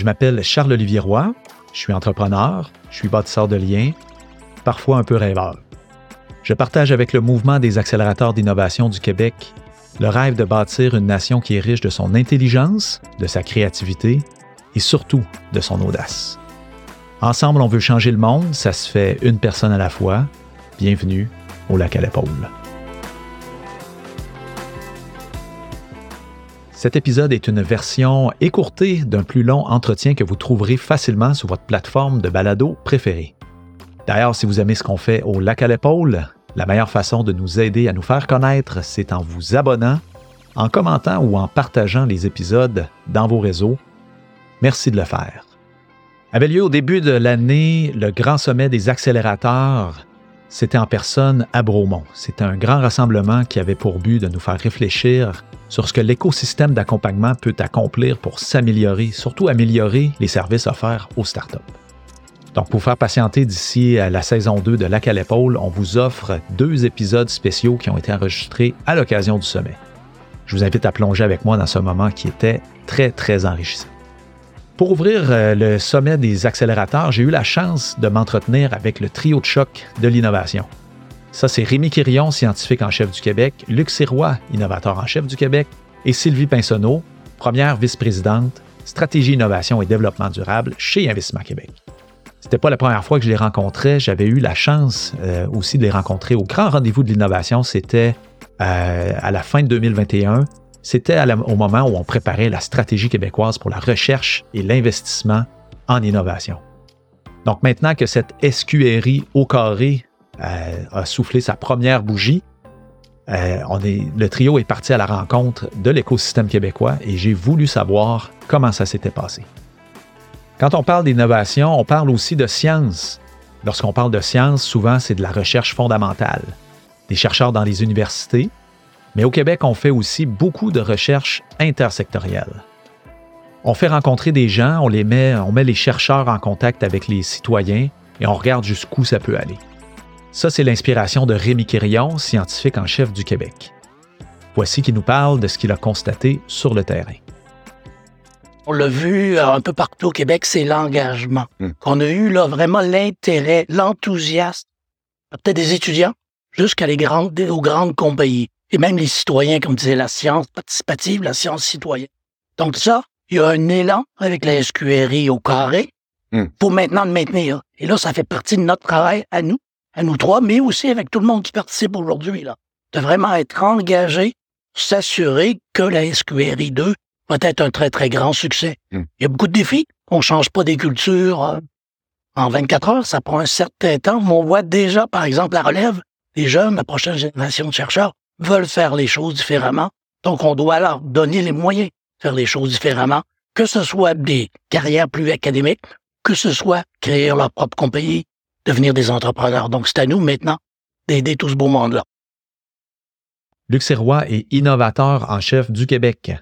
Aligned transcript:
Je 0.00 0.06
m'appelle 0.06 0.42
Charles-Olivier 0.42 0.98
Roy, 0.98 1.34
je 1.74 1.78
suis 1.78 1.92
entrepreneur, 1.92 2.72
je 2.90 2.96
suis 2.96 3.08
bâtisseur 3.08 3.48
de 3.48 3.56
liens, 3.56 3.92
parfois 4.64 4.96
un 4.96 5.04
peu 5.04 5.14
rêveur. 5.14 5.58
Je 6.42 6.54
partage 6.54 6.90
avec 6.90 7.12
le 7.12 7.20
mouvement 7.20 7.58
des 7.58 7.76
accélérateurs 7.76 8.32
d'innovation 8.32 8.88
du 8.88 8.98
Québec 8.98 9.52
le 10.00 10.08
rêve 10.08 10.36
de 10.36 10.44
bâtir 10.44 10.94
une 10.94 11.04
nation 11.04 11.42
qui 11.42 11.56
est 11.56 11.60
riche 11.60 11.82
de 11.82 11.90
son 11.90 12.14
intelligence, 12.14 13.02
de 13.18 13.26
sa 13.26 13.42
créativité 13.42 14.22
et 14.74 14.80
surtout 14.80 15.22
de 15.52 15.60
son 15.60 15.82
audace. 15.82 16.38
Ensemble, 17.20 17.60
on 17.60 17.68
veut 17.68 17.78
changer 17.78 18.10
le 18.10 18.16
monde, 18.16 18.54
ça 18.54 18.72
se 18.72 18.90
fait 18.90 19.18
une 19.20 19.38
personne 19.38 19.72
à 19.72 19.76
la 19.76 19.90
fois. 19.90 20.24
Bienvenue 20.78 21.28
au 21.68 21.76
lac 21.76 21.94
à 21.94 22.00
l'épaule. 22.00 22.48
Cet 26.80 26.96
épisode 26.96 27.34
est 27.34 27.46
une 27.46 27.60
version 27.60 28.32
écourtée 28.40 29.04
d'un 29.04 29.22
plus 29.22 29.42
long 29.42 29.66
entretien 29.66 30.14
que 30.14 30.24
vous 30.24 30.34
trouverez 30.34 30.78
facilement 30.78 31.34
sur 31.34 31.46
votre 31.46 31.64
plateforme 31.64 32.22
de 32.22 32.30
balado 32.30 32.74
préférée. 32.86 33.34
D'ailleurs, 34.06 34.34
si 34.34 34.46
vous 34.46 34.60
aimez 34.60 34.74
ce 34.74 34.82
qu'on 34.82 34.96
fait 34.96 35.20
au 35.20 35.40
lac 35.40 35.60
à 35.60 35.68
l'épaule, 35.68 36.26
la 36.56 36.64
meilleure 36.64 36.88
façon 36.88 37.22
de 37.22 37.32
nous 37.32 37.60
aider 37.60 37.86
à 37.86 37.92
nous 37.92 38.00
faire 38.00 38.26
connaître, 38.26 38.82
c'est 38.82 39.12
en 39.12 39.20
vous 39.20 39.54
abonnant, 39.54 40.00
en 40.56 40.70
commentant 40.70 41.18
ou 41.18 41.36
en 41.36 41.48
partageant 41.48 42.06
les 42.06 42.24
épisodes 42.24 42.86
dans 43.08 43.26
vos 43.26 43.40
réseaux. 43.40 43.76
Merci 44.62 44.90
de 44.90 44.96
le 44.96 45.04
faire. 45.04 45.44
Avait 46.32 46.48
lieu 46.48 46.64
au 46.64 46.70
début 46.70 47.02
de 47.02 47.12
l'année 47.12 47.92
le 47.94 48.10
grand 48.10 48.38
sommet 48.38 48.70
des 48.70 48.88
accélérateurs. 48.88 50.06
C'était 50.52 50.78
en 50.78 50.86
personne 50.86 51.46
à 51.52 51.62
Bromont. 51.62 52.02
C'était 52.12 52.42
un 52.42 52.56
grand 52.56 52.80
rassemblement 52.80 53.44
qui 53.44 53.60
avait 53.60 53.76
pour 53.76 54.00
but 54.00 54.18
de 54.18 54.26
nous 54.26 54.40
faire 54.40 54.58
réfléchir 54.58 55.44
sur 55.68 55.86
ce 55.86 55.92
que 55.92 56.00
l'écosystème 56.00 56.74
d'accompagnement 56.74 57.36
peut 57.36 57.54
accomplir 57.60 58.18
pour 58.18 58.40
s'améliorer, 58.40 59.12
surtout 59.12 59.46
améliorer 59.46 60.10
les 60.18 60.26
services 60.26 60.66
offerts 60.66 61.08
aux 61.16 61.24
startups. 61.24 61.58
Donc, 62.54 62.68
pour 62.68 62.82
faire 62.82 62.96
patienter 62.96 63.44
d'ici 63.44 64.00
à 64.00 64.10
la 64.10 64.22
saison 64.22 64.56
2 64.56 64.76
de 64.76 64.86
Lac 64.86 65.06
à 65.06 65.12
l'épaule, 65.12 65.56
on 65.56 65.68
vous 65.68 65.98
offre 65.98 66.40
deux 66.58 66.84
épisodes 66.84 67.30
spéciaux 67.30 67.76
qui 67.76 67.88
ont 67.88 67.96
été 67.96 68.12
enregistrés 68.12 68.74
à 68.86 68.96
l'occasion 68.96 69.38
du 69.38 69.46
sommet. 69.46 69.76
Je 70.46 70.56
vous 70.56 70.64
invite 70.64 70.84
à 70.84 70.90
plonger 70.90 71.22
avec 71.22 71.44
moi 71.44 71.58
dans 71.58 71.66
ce 71.66 71.78
moment 71.78 72.10
qui 72.10 72.26
était 72.26 72.60
très, 72.86 73.12
très 73.12 73.46
enrichissant. 73.46 73.86
Pour 74.80 74.92
ouvrir 74.92 75.24
euh, 75.28 75.54
le 75.54 75.78
sommet 75.78 76.16
des 76.16 76.46
accélérateurs, 76.46 77.12
j'ai 77.12 77.22
eu 77.22 77.28
la 77.28 77.42
chance 77.42 78.00
de 78.00 78.08
m'entretenir 78.08 78.72
avec 78.72 78.98
le 79.00 79.10
trio 79.10 79.38
de 79.38 79.44
choc 79.44 79.86
de 80.00 80.08
l'innovation. 80.08 80.64
Ça, 81.32 81.48
c'est 81.48 81.64
Rémi 81.64 81.90
Quirion, 81.90 82.30
scientifique 82.30 82.80
en 82.80 82.90
chef 82.90 83.10
du 83.10 83.20
Québec, 83.20 83.52
Luc 83.68 83.90
Sirois, 83.90 84.38
innovateur 84.54 84.98
en 84.98 85.04
chef 85.04 85.26
du 85.26 85.36
Québec, 85.36 85.66
et 86.06 86.14
Sylvie 86.14 86.46
Pinsonneau, 86.46 87.02
première 87.36 87.76
vice-présidente 87.76 88.62
stratégie, 88.86 89.34
innovation 89.34 89.82
et 89.82 89.84
développement 89.84 90.30
durable 90.30 90.72
chez 90.78 91.10
Investissement 91.10 91.42
Québec. 91.42 91.68
C'était 92.40 92.56
pas 92.56 92.70
la 92.70 92.78
première 92.78 93.04
fois 93.04 93.18
que 93.18 93.26
je 93.26 93.30
les 93.30 93.36
rencontrais. 93.36 94.00
J'avais 94.00 94.24
eu 94.24 94.38
la 94.38 94.54
chance 94.54 95.12
euh, 95.20 95.46
aussi 95.48 95.76
de 95.76 95.82
les 95.82 95.90
rencontrer 95.90 96.34
au 96.36 96.44
grand 96.44 96.70
rendez-vous 96.70 97.02
de 97.02 97.10
l'innovation. 97.10 97.62
C'était 97.62 98.16
euh, 98.62 99.12
à 99.14 99.30
la 99.30 99.42
fin 99.42 99.62
de 99.62 99.68
2021. 99.68 100.46
C'était 100.82 101.20
au 101.46 101.56
moment 101.56 101.82
où 101.82 101.96
on 101.96 102.04
préparait 102.04 102.48
la 102.48 102.60
stratégie 102.60 103.08
québécoise 103.08 103.58
pour 103.58 103.70
la 103.70 103.78
recherche 103.78 104.44
et 104.54 104.62
l'investissement 104.62 105.44
en 105.88 106.02
innovation. 106.02 106.58
Donc 107.44 107.62
maintenant 107.62 107.94
que 107.94 108.06
cette 108.06 108.34
SQRI 108.42 109.24
au 109.34 109.46
carré 109.46 110.06
euh, 110.40 110.84
a 110.92 111.04
soufflé 111.04 111.40
sa 111.40 111.54
première 111.54 112.02
bougie. 112.02 112.42
Euh, 113.28 113.62
le 114.16 114.28
trio 114.28 114.58
est 114.58 114.64
parti 114.64 114.92
à 114.92 114.96
la 114.96 115.06
rencontre 115.06 115.68
de 115.76 115.90
l'écosystème 115.90 116.48
québécois 116.48 116.96
et 117.02 117.16
j'ai 117.16 117.34
voulu 117.34 117.66
savoir 117.66 118.30
comment 118.48 118.72
ça 118.72 118.86
s'était 118.86 119.10
passé. 119.10 119.44
Quand 120.58 120.74
on 120.74 120.82
parle 120.82 121.04
d'innovation, 121.04 121.78
on 121.78 121.84
parle 121.84 122.10
aussi 122.10 122.36
de 122.36 122.46
science. 122.46 123.20
Lorsqu'on 123.64 123.92
parle 123.92 124.10
de 124.10 124.20
science, 124.20 124.62
souvent 124.62 124.98
c'est 124.98 125.14
de 125.14 125.22
la 125.22 125.30
recherche 125.30 125.74
fondamentale. 125.74 126.42
Des 127.08 127.14
chercheurs 127.14 127.52
dans 127.52 127.64
les 127.64 127.82
universités, 127.82 128.50
mais 129.16 129.24
au 129.24 129.30
Québec, 129.30 129.64
on 129.64 129.74
fait 129.74 129.90
aussi 129.90 130.26
beaucoup 130.26 130.70
de 130.70 130.80
recherche 130.80 131.42
intersectorielle. 131.58 132.62
On 133.64 133.74
fait 133.74 133.88
rencontrer 133.88 134.32
des 134.32 134.48
gens, 134.48 134.80
on, 134.80 134.88
les 134.88 135.04
met, 135.04 135.34
on 135.34 135.52
met 135.52 135.64
les 135.64 135.74
chercheurs 135.74 136.28
en 136.28 136.38
contact 136.38 136.82
avec 136.82 137.08
les 137.08 137.22
citoyens 137.22 137.88
et 138.20 138.26
on 138.26 138.34
regarde 138.34 138.64
jusqu'où 138.64 139.04
ça 139.04 139.18
peut 139.18 139.36
aller. 139.36 139.58
Ça, 140.32 140.48
c'est 140.48 140.62
l'inspiration 140.62 141.26
de 141.26 141.34
Rémi 141.34 141.66
Quirion, 141.66 142.16
scientifique 142.16 142.78
en 142.78 142.86
chef 142.86 143.12
du 143.12 143.24
Québec. 143.24 143.72
Voici 144.54 144.80
qui 144.80 144.92
nous 144.92 145.02
parle 145.02 145.40
de 145.40 145.48
ce 145.48 145.58
qu'il 145.58 145.72
a 145.72 145.76
constaté 145.76 146.40
sur 146.46 146.72
le 146.74 146.84
terrain. 146.84 147.14
On 148.66 148.72
l'a 148.72 148.88
vu 148.88 149.36
euh, 149.36 149.52
un 149.52 149.60
peu 149.60 149.72
partout 149.72 150.08
au 150.08 150.10
Québec, 150.12 150.46
c'est 150.46 150.64
l'engagement. 150.64 151.46
Hmm. 151.58 151.70
On 151.84 152.00
a 152.00 152.06
eu 152.06 152.30
là 152.30 152.46
vraiment 152.46 152.80
l'intérêt, 152.80 153.66
l'enthousiasme, 153.68 154.68
peut-être 155.30 155.56
des 155.56 155.74
étudiants, 155.74 156.12
jusqu'à 156.52 156.86
les 156.86 156.96
grandes, 156.96 157.38
aux 157.40 157.60
grandes 157.60 157.96
compagnies. 157.96 158.48
Et 158.70 158.78
même 158.78 158.96
les 158.96 159.06
citoyens, 159.06 159.58
comme 159.58 159.74
disait 159.74 159.96
la 159.96 160.08
science 160.08 160.46
participative, 160.48 161.22
la 161.22 161.34
science 161.34 161.64
citoyenne. 161.64 162.08
Donc 162.56 162.76
ça, 162.76 163.02
il 163.28 163.36
y 163.36 163.40
a 163.40 163.48
un 163.48 163.68
élan 163.68 164.04
avec 164.18 164.44
la 164.44 164.62
SQRI 164.62 165.28
au 165.28 165.38
carré 165.38 165.90
hmm. 166.32 166.46
pour 166.58 166.70
maintenant 166.70 167.04
le 167.04 167.10
maintenir. 167.10 167.62
Et 167.78 167.86
là, 167.86 167.96
ça 167.96 168.12
fait 168.12 168.24
partie 168.24 168.56
de 168.56 168.62
notre 168.62 168.86
travail 168.86 169.24
à 169.30 169.42
nous, 169.42 169.58
à 169.94 170.02
nous 170.02 170.16
trois, 170.16 170.40
mais 170.40 170.60
aussi 170.60 170.88
avec 170.88 171.10
tout 171.10 171.20
le 171.20 171.26
monde 171.26 171.42
qui 171.42 171.52
participe 171.52 171.96
aujourd'hui, 171.96 172.42
là, 172.42 172.56
de 172.92 173.00
vraiment 173.00 173.34
être 173.34 173.62
engagé, 173.62 174.34
s'assurer 174.74 175.60
que 175.72 175.82
la 175.82 176.12
SQRI 176.12 176.70
2 176.70 176.94
va 177.28 177.38
être 177.40 177.60
un 177.60 177.70
très, 177.70 177.90
très 177.90 178.08
grand 178.08 178.32
succès. 178.32 178.76
Hmm. 178.92 179.04
Il 179.18 179.22
y 179.22 179.26
a 179.26 179.28
beaucoup 179.28 179.48
de 179.48 179.52
défis. 179.52 179.86
On 180.10 180.20
change 180.20 180.50
pas 180.50 180.64
des 180.64 180.76
cultures 180.76 181.42
euh, 181.42 181.58
en 182.36 182.48
24 182.48 182.88
heures. 182.88 183.06
Ça 183.06 183.20
prend 183.20 183.40
un 183.40 183.46
certain 183.46 183.98
temps. 183.98 184.20
Mais 184.20 184.32
on 184.32 184.44
voit 184.44 184.62
déjà, 184.62 185.06
par 185.06 185.24
exemple, 185.24 185.54
la 185.54 185.62
relève. 185.62 186.00
Les 186.36 186.46
jeunes, 186.46 186.76
la 186.76 186.84
prochaine 186.84 187.16
génération 187.16 187.68
de 187.68 187.72
chercheurs 187.72 188.12
veulent 188.40 188.66
faire 188.66 188.94
les 188.94 189.06
choses 189.06 189.34
différemment. 189.34 189.90
Donc, 190.24 190.42
on 190.42 190.54
doit 190.54 190.80
leur 190.80 191.00
donner 191.00 191.42
les 191.42 191.52
moyens 191.52 191.88
de 191.88 192.22
faire 192.22 192.34
les 192.34 192.46
choses 192.46 192.70
différemment, 192.70 193.22
que 193.54 193.66
ce 193.66 193.84
soit 193.84 194.14
des 194.14 194.50
carrières 194.68 195.08
plus 195.08 195.30
académiques, 195.30 195.80
que 196.22 196.34
ce 196.34 196.52
soit 196.52 196.84
créer 197.00 197.28
leur 197.28 197.50
propre 197.52 197.76
compagnie, 197.76 198.24
devenir 198.64 198.92
des 198.92 199.10
entrepreneurs. 199.10 199.68
Donc, 199.68 199.86
c'est 199.86 200.00
à 200.00 200.06
nous 200.06 200.20
maintenant 200.20 200.58
d'aider 201.08 201.36
tout 201.36 201.48
ce 201.48 201.54
beau 201.54 201.68
monde-là. 201.68 202.04
Luc 203.68 203.82
est 203.88 204.46
innovateur 204.52 205.30
en 205.30 205.40
chef 205.40 205.70
du 205.70 205.86
Québec. 205.86 206.32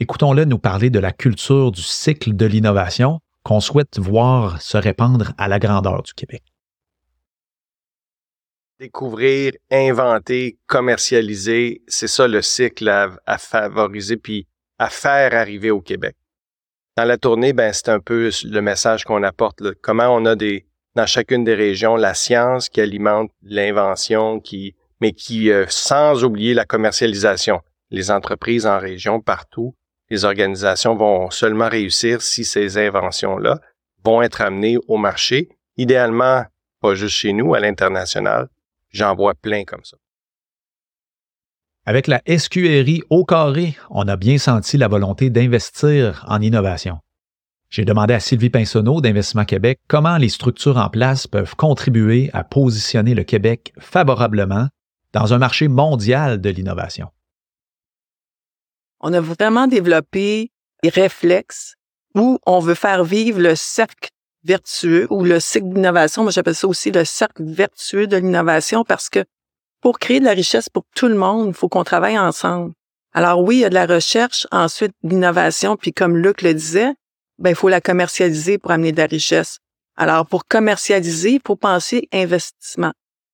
Écoutons-le 0.00 0.44
nous 0.44 0.58
parler 0.58 0.90
de 0.90 0.98
la 0.98 1.12
culture 1.12 1.70
du 1.70 1.80
cycle 1.80 2.34
de 2.34 2.44
l'innovation 2.44 3.20
qu'on 3.44 3.60
souhaite 3.60 3.98
voir 3.98 4.60
se 4.60 4.76
répandre 4.76 5.32
à 5.38 5.46
la 5.46 5.58
grandeur 5.60 6.02
du 6.02 6.12
Québec. 6.12 6.42
Découvrir, 8.78 9.52
inventer, 9.70 10.58
commercialiser, 10.66 11.82
c'est 11.88 12.08
ça 12.08 12.28
le 12.28 12.42
cycle 12.42 12.88
à, 12.88 13.38
favoriser 13.38 14.16
puis 14.16 14.46
à 14.78 14.90
faire 14.90 15.34
arriver 15.34 15.70
au 15.70 15.80
Québec 15.80 16.14
dans 16.96 17.04
la 17.04 17.18
tournée, 17.18 17.52
ben, 17.52 17.72
c'est 17.74 17.90
un 17.90 18.00
peu 18.00 18.30
le 18.44 18.60
message 18.60 19.04
qu'on 19.04 19.22
apporte. 19.22 19.62
Comment 19.82 20.08
on 20.08 20.24
a 20.24 20.34
des, 20.34 20.66
dans 20.94 21.04
chacune 21.04 21.44
des 21.44 21.54
régions 21.54 21.96
la 21.96 22.14
science 22.14 22.70
qui 22.70 22.80
alimente 22.80 23.30
l'invention, 23.42 24.40
qui, 24.40 24.74
mais 25.00 25.12
qui, 25.12 25.50
euh, 25.50 25.66
sans 25.68 26.24
oublier 26.24 26.54
la 26.54 26.64
commercialisation. 26.64 27.60
Les 27.90 28.10
entreprises 28.10 28.66
en 28.66 28.78
région, 28.78 29.20
partout, 29.20 29.74
les 30.08 30.24
organisations 30.24 30.96
vont 30.96 31.30
seulement 31.30 31.68
réussir 31.68 32.22
si 32.22 32.44
ces 32.44 32.78
inventions-là 32.78 33.60
vont 34.02 34.22
être 34.22 34.40
amenées 34.40 34.78
au 34.88 34.96
marché, 34.96 35.50
idéalement 35.76 36.44
pas 36.80 36.94
juste 36.94 37.16
chez 37.16 37.32
nous, 37.32 37.54
à 37.54 37.60
l'international. 37.60 38.48
J'en 38.96 39.14
vois 39.14 39.34
plein 39.34 39.64
comme 39.64 39.84
ça. 39.84 39.98
Avec 41.84 42.06
la 42.06 42.22
SQRI 42.26 43.02
au 43.10 43.26
carré, 43.26 43.76
on 43.90 44.08
a 44.08 44.16
bien 44.16 44.38
senti 44.38 44.78
la 44.78 44.88
volonté 44.88 45.28
d'investir 45.28 46.24
en 46.28 46.40
innovation. 46.40 46.98
J'ai 47.68 47.84
demandé 47.84 48.14
à 48.14 48.20
Sylvie 48.20 48.48
Pinsonneau 48.48 49.02
d'Investissement 49.02 49.44
Québec 49.44 49.80
comment 49.86 50.16
les 50.16 50.30
structures 50.30 50.78
en 50.78 50.88
place 50.88 51.26
peuvent 51.26 51.54
contribuer 51.56 52.30
à 52.32 52.42
positionner 52.42 53.14
le 53.14 53.24
Québec 53.24 53.74
favorablement 53.78 54.68
dans 55.12 55.34
un 55.34 55.38
marché 55.38 55.68
mondial 55.68 56.40
de 56.40 56.48
l'innovation. 56.48 57.08
On 59.00 59.12
a 59.12 59.20
vraiment 59.20 59.66
développé 59.66 60.52
des 60.82 60.88
réflexes 60.88 61.74
où 62.14 62.38
on 62.46 62.60
veut 62.60 62.74
faire 62.74 63.04
vivre 63.04 63.40
le 63.40 63.56
cercle 63.56 64.08
vertueux 64.46 65.06
ou 65.10 65.24
le 65.24 65.40
cycle 65.40 65.68
d'innovation. 65.68 66.22
Moi, 66.22 66.32
j'appelle 66.32 66.54
ça 66.54 66.68
aussi 66.68 66.90
le 66.90 67.04
cercle 67.04 67.42
vertueux 67.44 68.06
de 68.06 68.16
l'innovation 68.16 68.84
parce 68.84 69.08
que 69.10 69.24
pour 69.80 69.98
créer 69.98 70.20
de 70.20 70.24
la 70.24 70.32
richesse 70.32 70.68
pour 70.68 70.84
tout 70.94 71.08
le 71.08 71.16
monde, 71.16 71.48
il 71.48 71.54
faut 71.54 71.68
qu'on 71.68 71.84
travaille 71.84 72.18
ensemble. 72.18 72.72
Alors 73.12 73.42
oui, 73.42 73.56
il 73.56 73.60
y 73.60 73.64
a 73.64 73.68
de 73.68 73.74
la 73.74 73.86
recherche, 73.86 74.46
ensuite 74.52 74.92
l'innovation, 75.02 75.76
puis 75.76 75.92
comme 75.92 76.16
Luc 76.16 76.42
le 76.42 76.54
disait, 76.54 76.92
ben 77.38 77.50
il 77.50 77.56
faut 77.56 77.68
la 77.68 77.80
commercialiser 77.80 78.58
pour 78.58 78.70
amener 78.70 78.92
de 78.92 78.98
la 78.98 79.06
richesse. 79.06 79.58
Alors 79.96 80.26
pour 80.26 80.46
commercialiser, 80.46 81.32
il 81.32 81.40
faut 81.44 81.56
penser 81.56 82.08
investissement. 82.12 82.92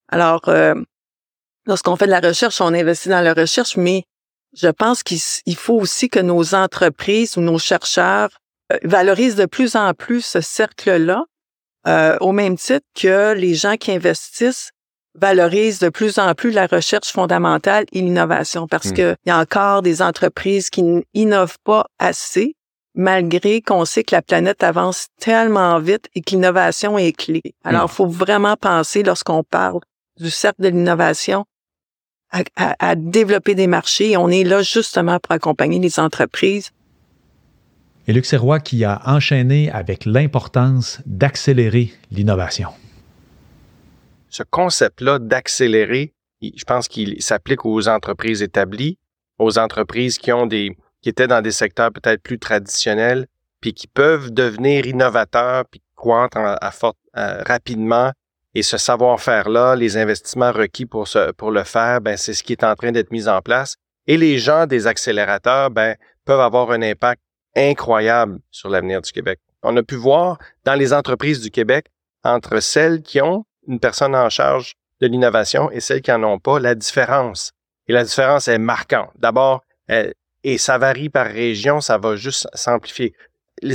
Alors 0.09 0.49
euh, 0.49 0.75
lorsqu'on 1.67 1.97
fait 1.97 2.07
de 2.07 2.11
la 2.11 2.21
recherche, 2.21 2.61
on 2.61 2.75
investit 2.75 3.09
dans 3.09 3.21
la 3.21 3.35
recherche, 3.35 3.77
mais 3.77 4.05
je 4.55 4.69
pense 4.69 5.03
qu'il 5.03 5.57
faut 5.57 5.75
aussi 5.75 6.09
que 6.09 6.21
nos 6.21 6.55
entreprises 6.55 7.37
ou 7.37 7.41
nos 7.41 7.59
chercheurs 7.59 8.31
valorise 8.83 9.37
de 9.37 9.47
plus 9.47 9.77
en 9.77 9.95
plus 9.95 10.25
ce 10.25 10.41
cercle-là, 10.41 11.25
euh, 11.87 12.17
au 12.21 12.33
même 12.33 12.57
titre 12.57 12.87
que 12.95 13.35
les 13.35 13.55
gens 13.55 13.77
qui 13.77 13.91
investissent 13.91 14.71
valorisent 15.15 15.81
de 15.81 15.89
plus 15.89 16.19
en 16.19 16.35
plus 16.35 16.53
la 16.53 16.67
recherche 16.67 17.11
fondamentale 17.13 17.85
et 17.93 18.01
l'innovation 18.01 18.67
parce 18.67 18.89
hmm. 18.89 18.95
qu'il 18.95 19.17
y 19.27 19.31
a 19.31 19.39
encore 19.39 19.83
des 19.83 20.01
entreprises 20.01 20.71
qui 20.71 20.83
n'innovent 21.15 21.59
pas 21.65 21.87
assez 21.99 22.57
malgré 22.95 23.63
qu'on 23.63 23.85
sait 23.85 24.05
que 24.05 24.15
la 24.15 24.23
planète 24.23 24.63
avance 24.63 25.09
tellement 25.19 25.79
vite 25.81 26.09
et 26.15 26.21
que 26.21 26.31
l'innovation 26.31 26.99
est 26.99 27.13
clé. 27.13 27.43
Alors, 27.65 27.83
il 27.83 27.85
hmm. 27.87 27.89
faut 27.89 28.07
vraiment 28.07 28.57
penser 28.57 29.03
lorsqu'on 29.03 29.43
parle 29.43 29.81
du 30.19 30.31
cercle 30.31 30.63
de 30.63 30.69
l'innovation 30.69 31.47
à, 32.31 32.43
à, 32.79 32.95
développer 32.95 33.55
des 33.55 33.67
marchés. 33.67 34.17
On 34.17 34.29
est 34.29 34.45
là 34.45 34.63
justement 34.63 35.19
pour 35.19 35.33
accompagner 35.33 35.79
les 35.79 35.99
entreprises 35.99 36.71
et 38.07 38.13
Luc 38.13 38.27
qui 38.65 38.85
a 38.85 39.01
enchaîné 39.07 39.71
avec 39.71 40.05
l'importance 40.05 41.01
d'accélérer 41.07 41.93
l'innovation. 42.11 42.71
Ce 44.29 44.43
concept-là 44.43 45.19
d'accélérer, 45.19 46.15
je 46.43 46.65
pense 46.65 46.89
qu'il 46.89 47.23
s'applique 47.23 47.65
aux 47.65 47.89
entreprises 47.89 48.43
établies, 48.43 48.99
aux 49.39 49.59
entreprises 49.59 50.19
qui 50.19 50.33
ont 50.33 50.47
des 50.47 50.77
qui 51.03 51.09
étaient 51.09 51.27
dans 51.27 51.43
des 51.43 51.53
secteurs 51.53 51.91
peut-être 51.93 52.23
plus 52.23 52.39
traditionnels, 52.39 53.27
puis 53.61 53.75
qui 53.75 53.89
peuvent 53.89 54.31
devenir 54.33 54.87
innovateurs, 54.87 55.65
puis 55.71 55.83
croître 55.97 56.39
à, 56.39 56.71
rapidement. 57.45 58.13
Et 58.55 58.63
ce 58.63 58.77
savoir-faire-là, 58.77 59.75
les 59.77 59.97
investissements 59.97 60.53
requis 60.53 60.87
pour, 60.87 61.09
ce, 61.09 61.33
pour 61.33 61.51
le 61.51 61.65
faire, 61.65 62.01
ben, 62.01 62.17
c'est 62.17 62.35
ce 62.35 62.43
qui 62.43 62.53
est 62.53 62.65
en 62.65 62.75
train 62.75 62.93
d'être 62.93 63.11
mis 63.11 63.29
en 63.29 63.41
place. 63.41 63.77
Et 64.07 64.17
les 64.17 64.39
gens 64.39 64.67
des 64.67 64.87
accélérateurs 64.87 65.71
ben, 65.71 65.97
peuvent 66.25 66.41
avoir 66.41 66.71
un 66.71 66.83
impact 66.83 67.21
incroyable 67.57 68.39
sur 68.51 68.69
l'avenir 68.69 69.03
du 69.03 69.13
Québec. 69.13 69.39
On 69.63 69.77
a 69.77 69.83
pu 69.83 69.95
voir 69.95 70.39
dans 70.65 70.75
les 70.75 70.93
entreprises 70.93 71.41
du 71.41 71.51
Québec, 71.51 71.87
entre 72.25 72.61
celles 72.61 73.03
qui 73.03 73.21
ont 73.21 73.45
une 73.69 73.81
personne 73.81 74.15
en 74.15 74.29
charge 74.29 74.75
de 75.01 75.07
l'innovation 75.07 75.71
et 75.71 75.81
celles 75.81 76.03
qui 76.03 76.11
n'en 76.11 76.23
ont 76.25 76.39
pas, 76.39 76.59
la 76.59 76.75
différence. 76.75 77.53
Et 77.89 77.93
la 77.93 78.05
différence 78.05 78.49
est 78.49 78.59
marquante. 78.59 79.11
D'abord, 79.19 79.63
et 80.45 80.59
ça 80.59 80.79
varie 80.79 81.09
par 81.09 81.27
région, 81.27 81.81
ça 81.81 81.99
va 81.99 82.17
juste 82.17 82.49
s'amplifier. 82.55 83.15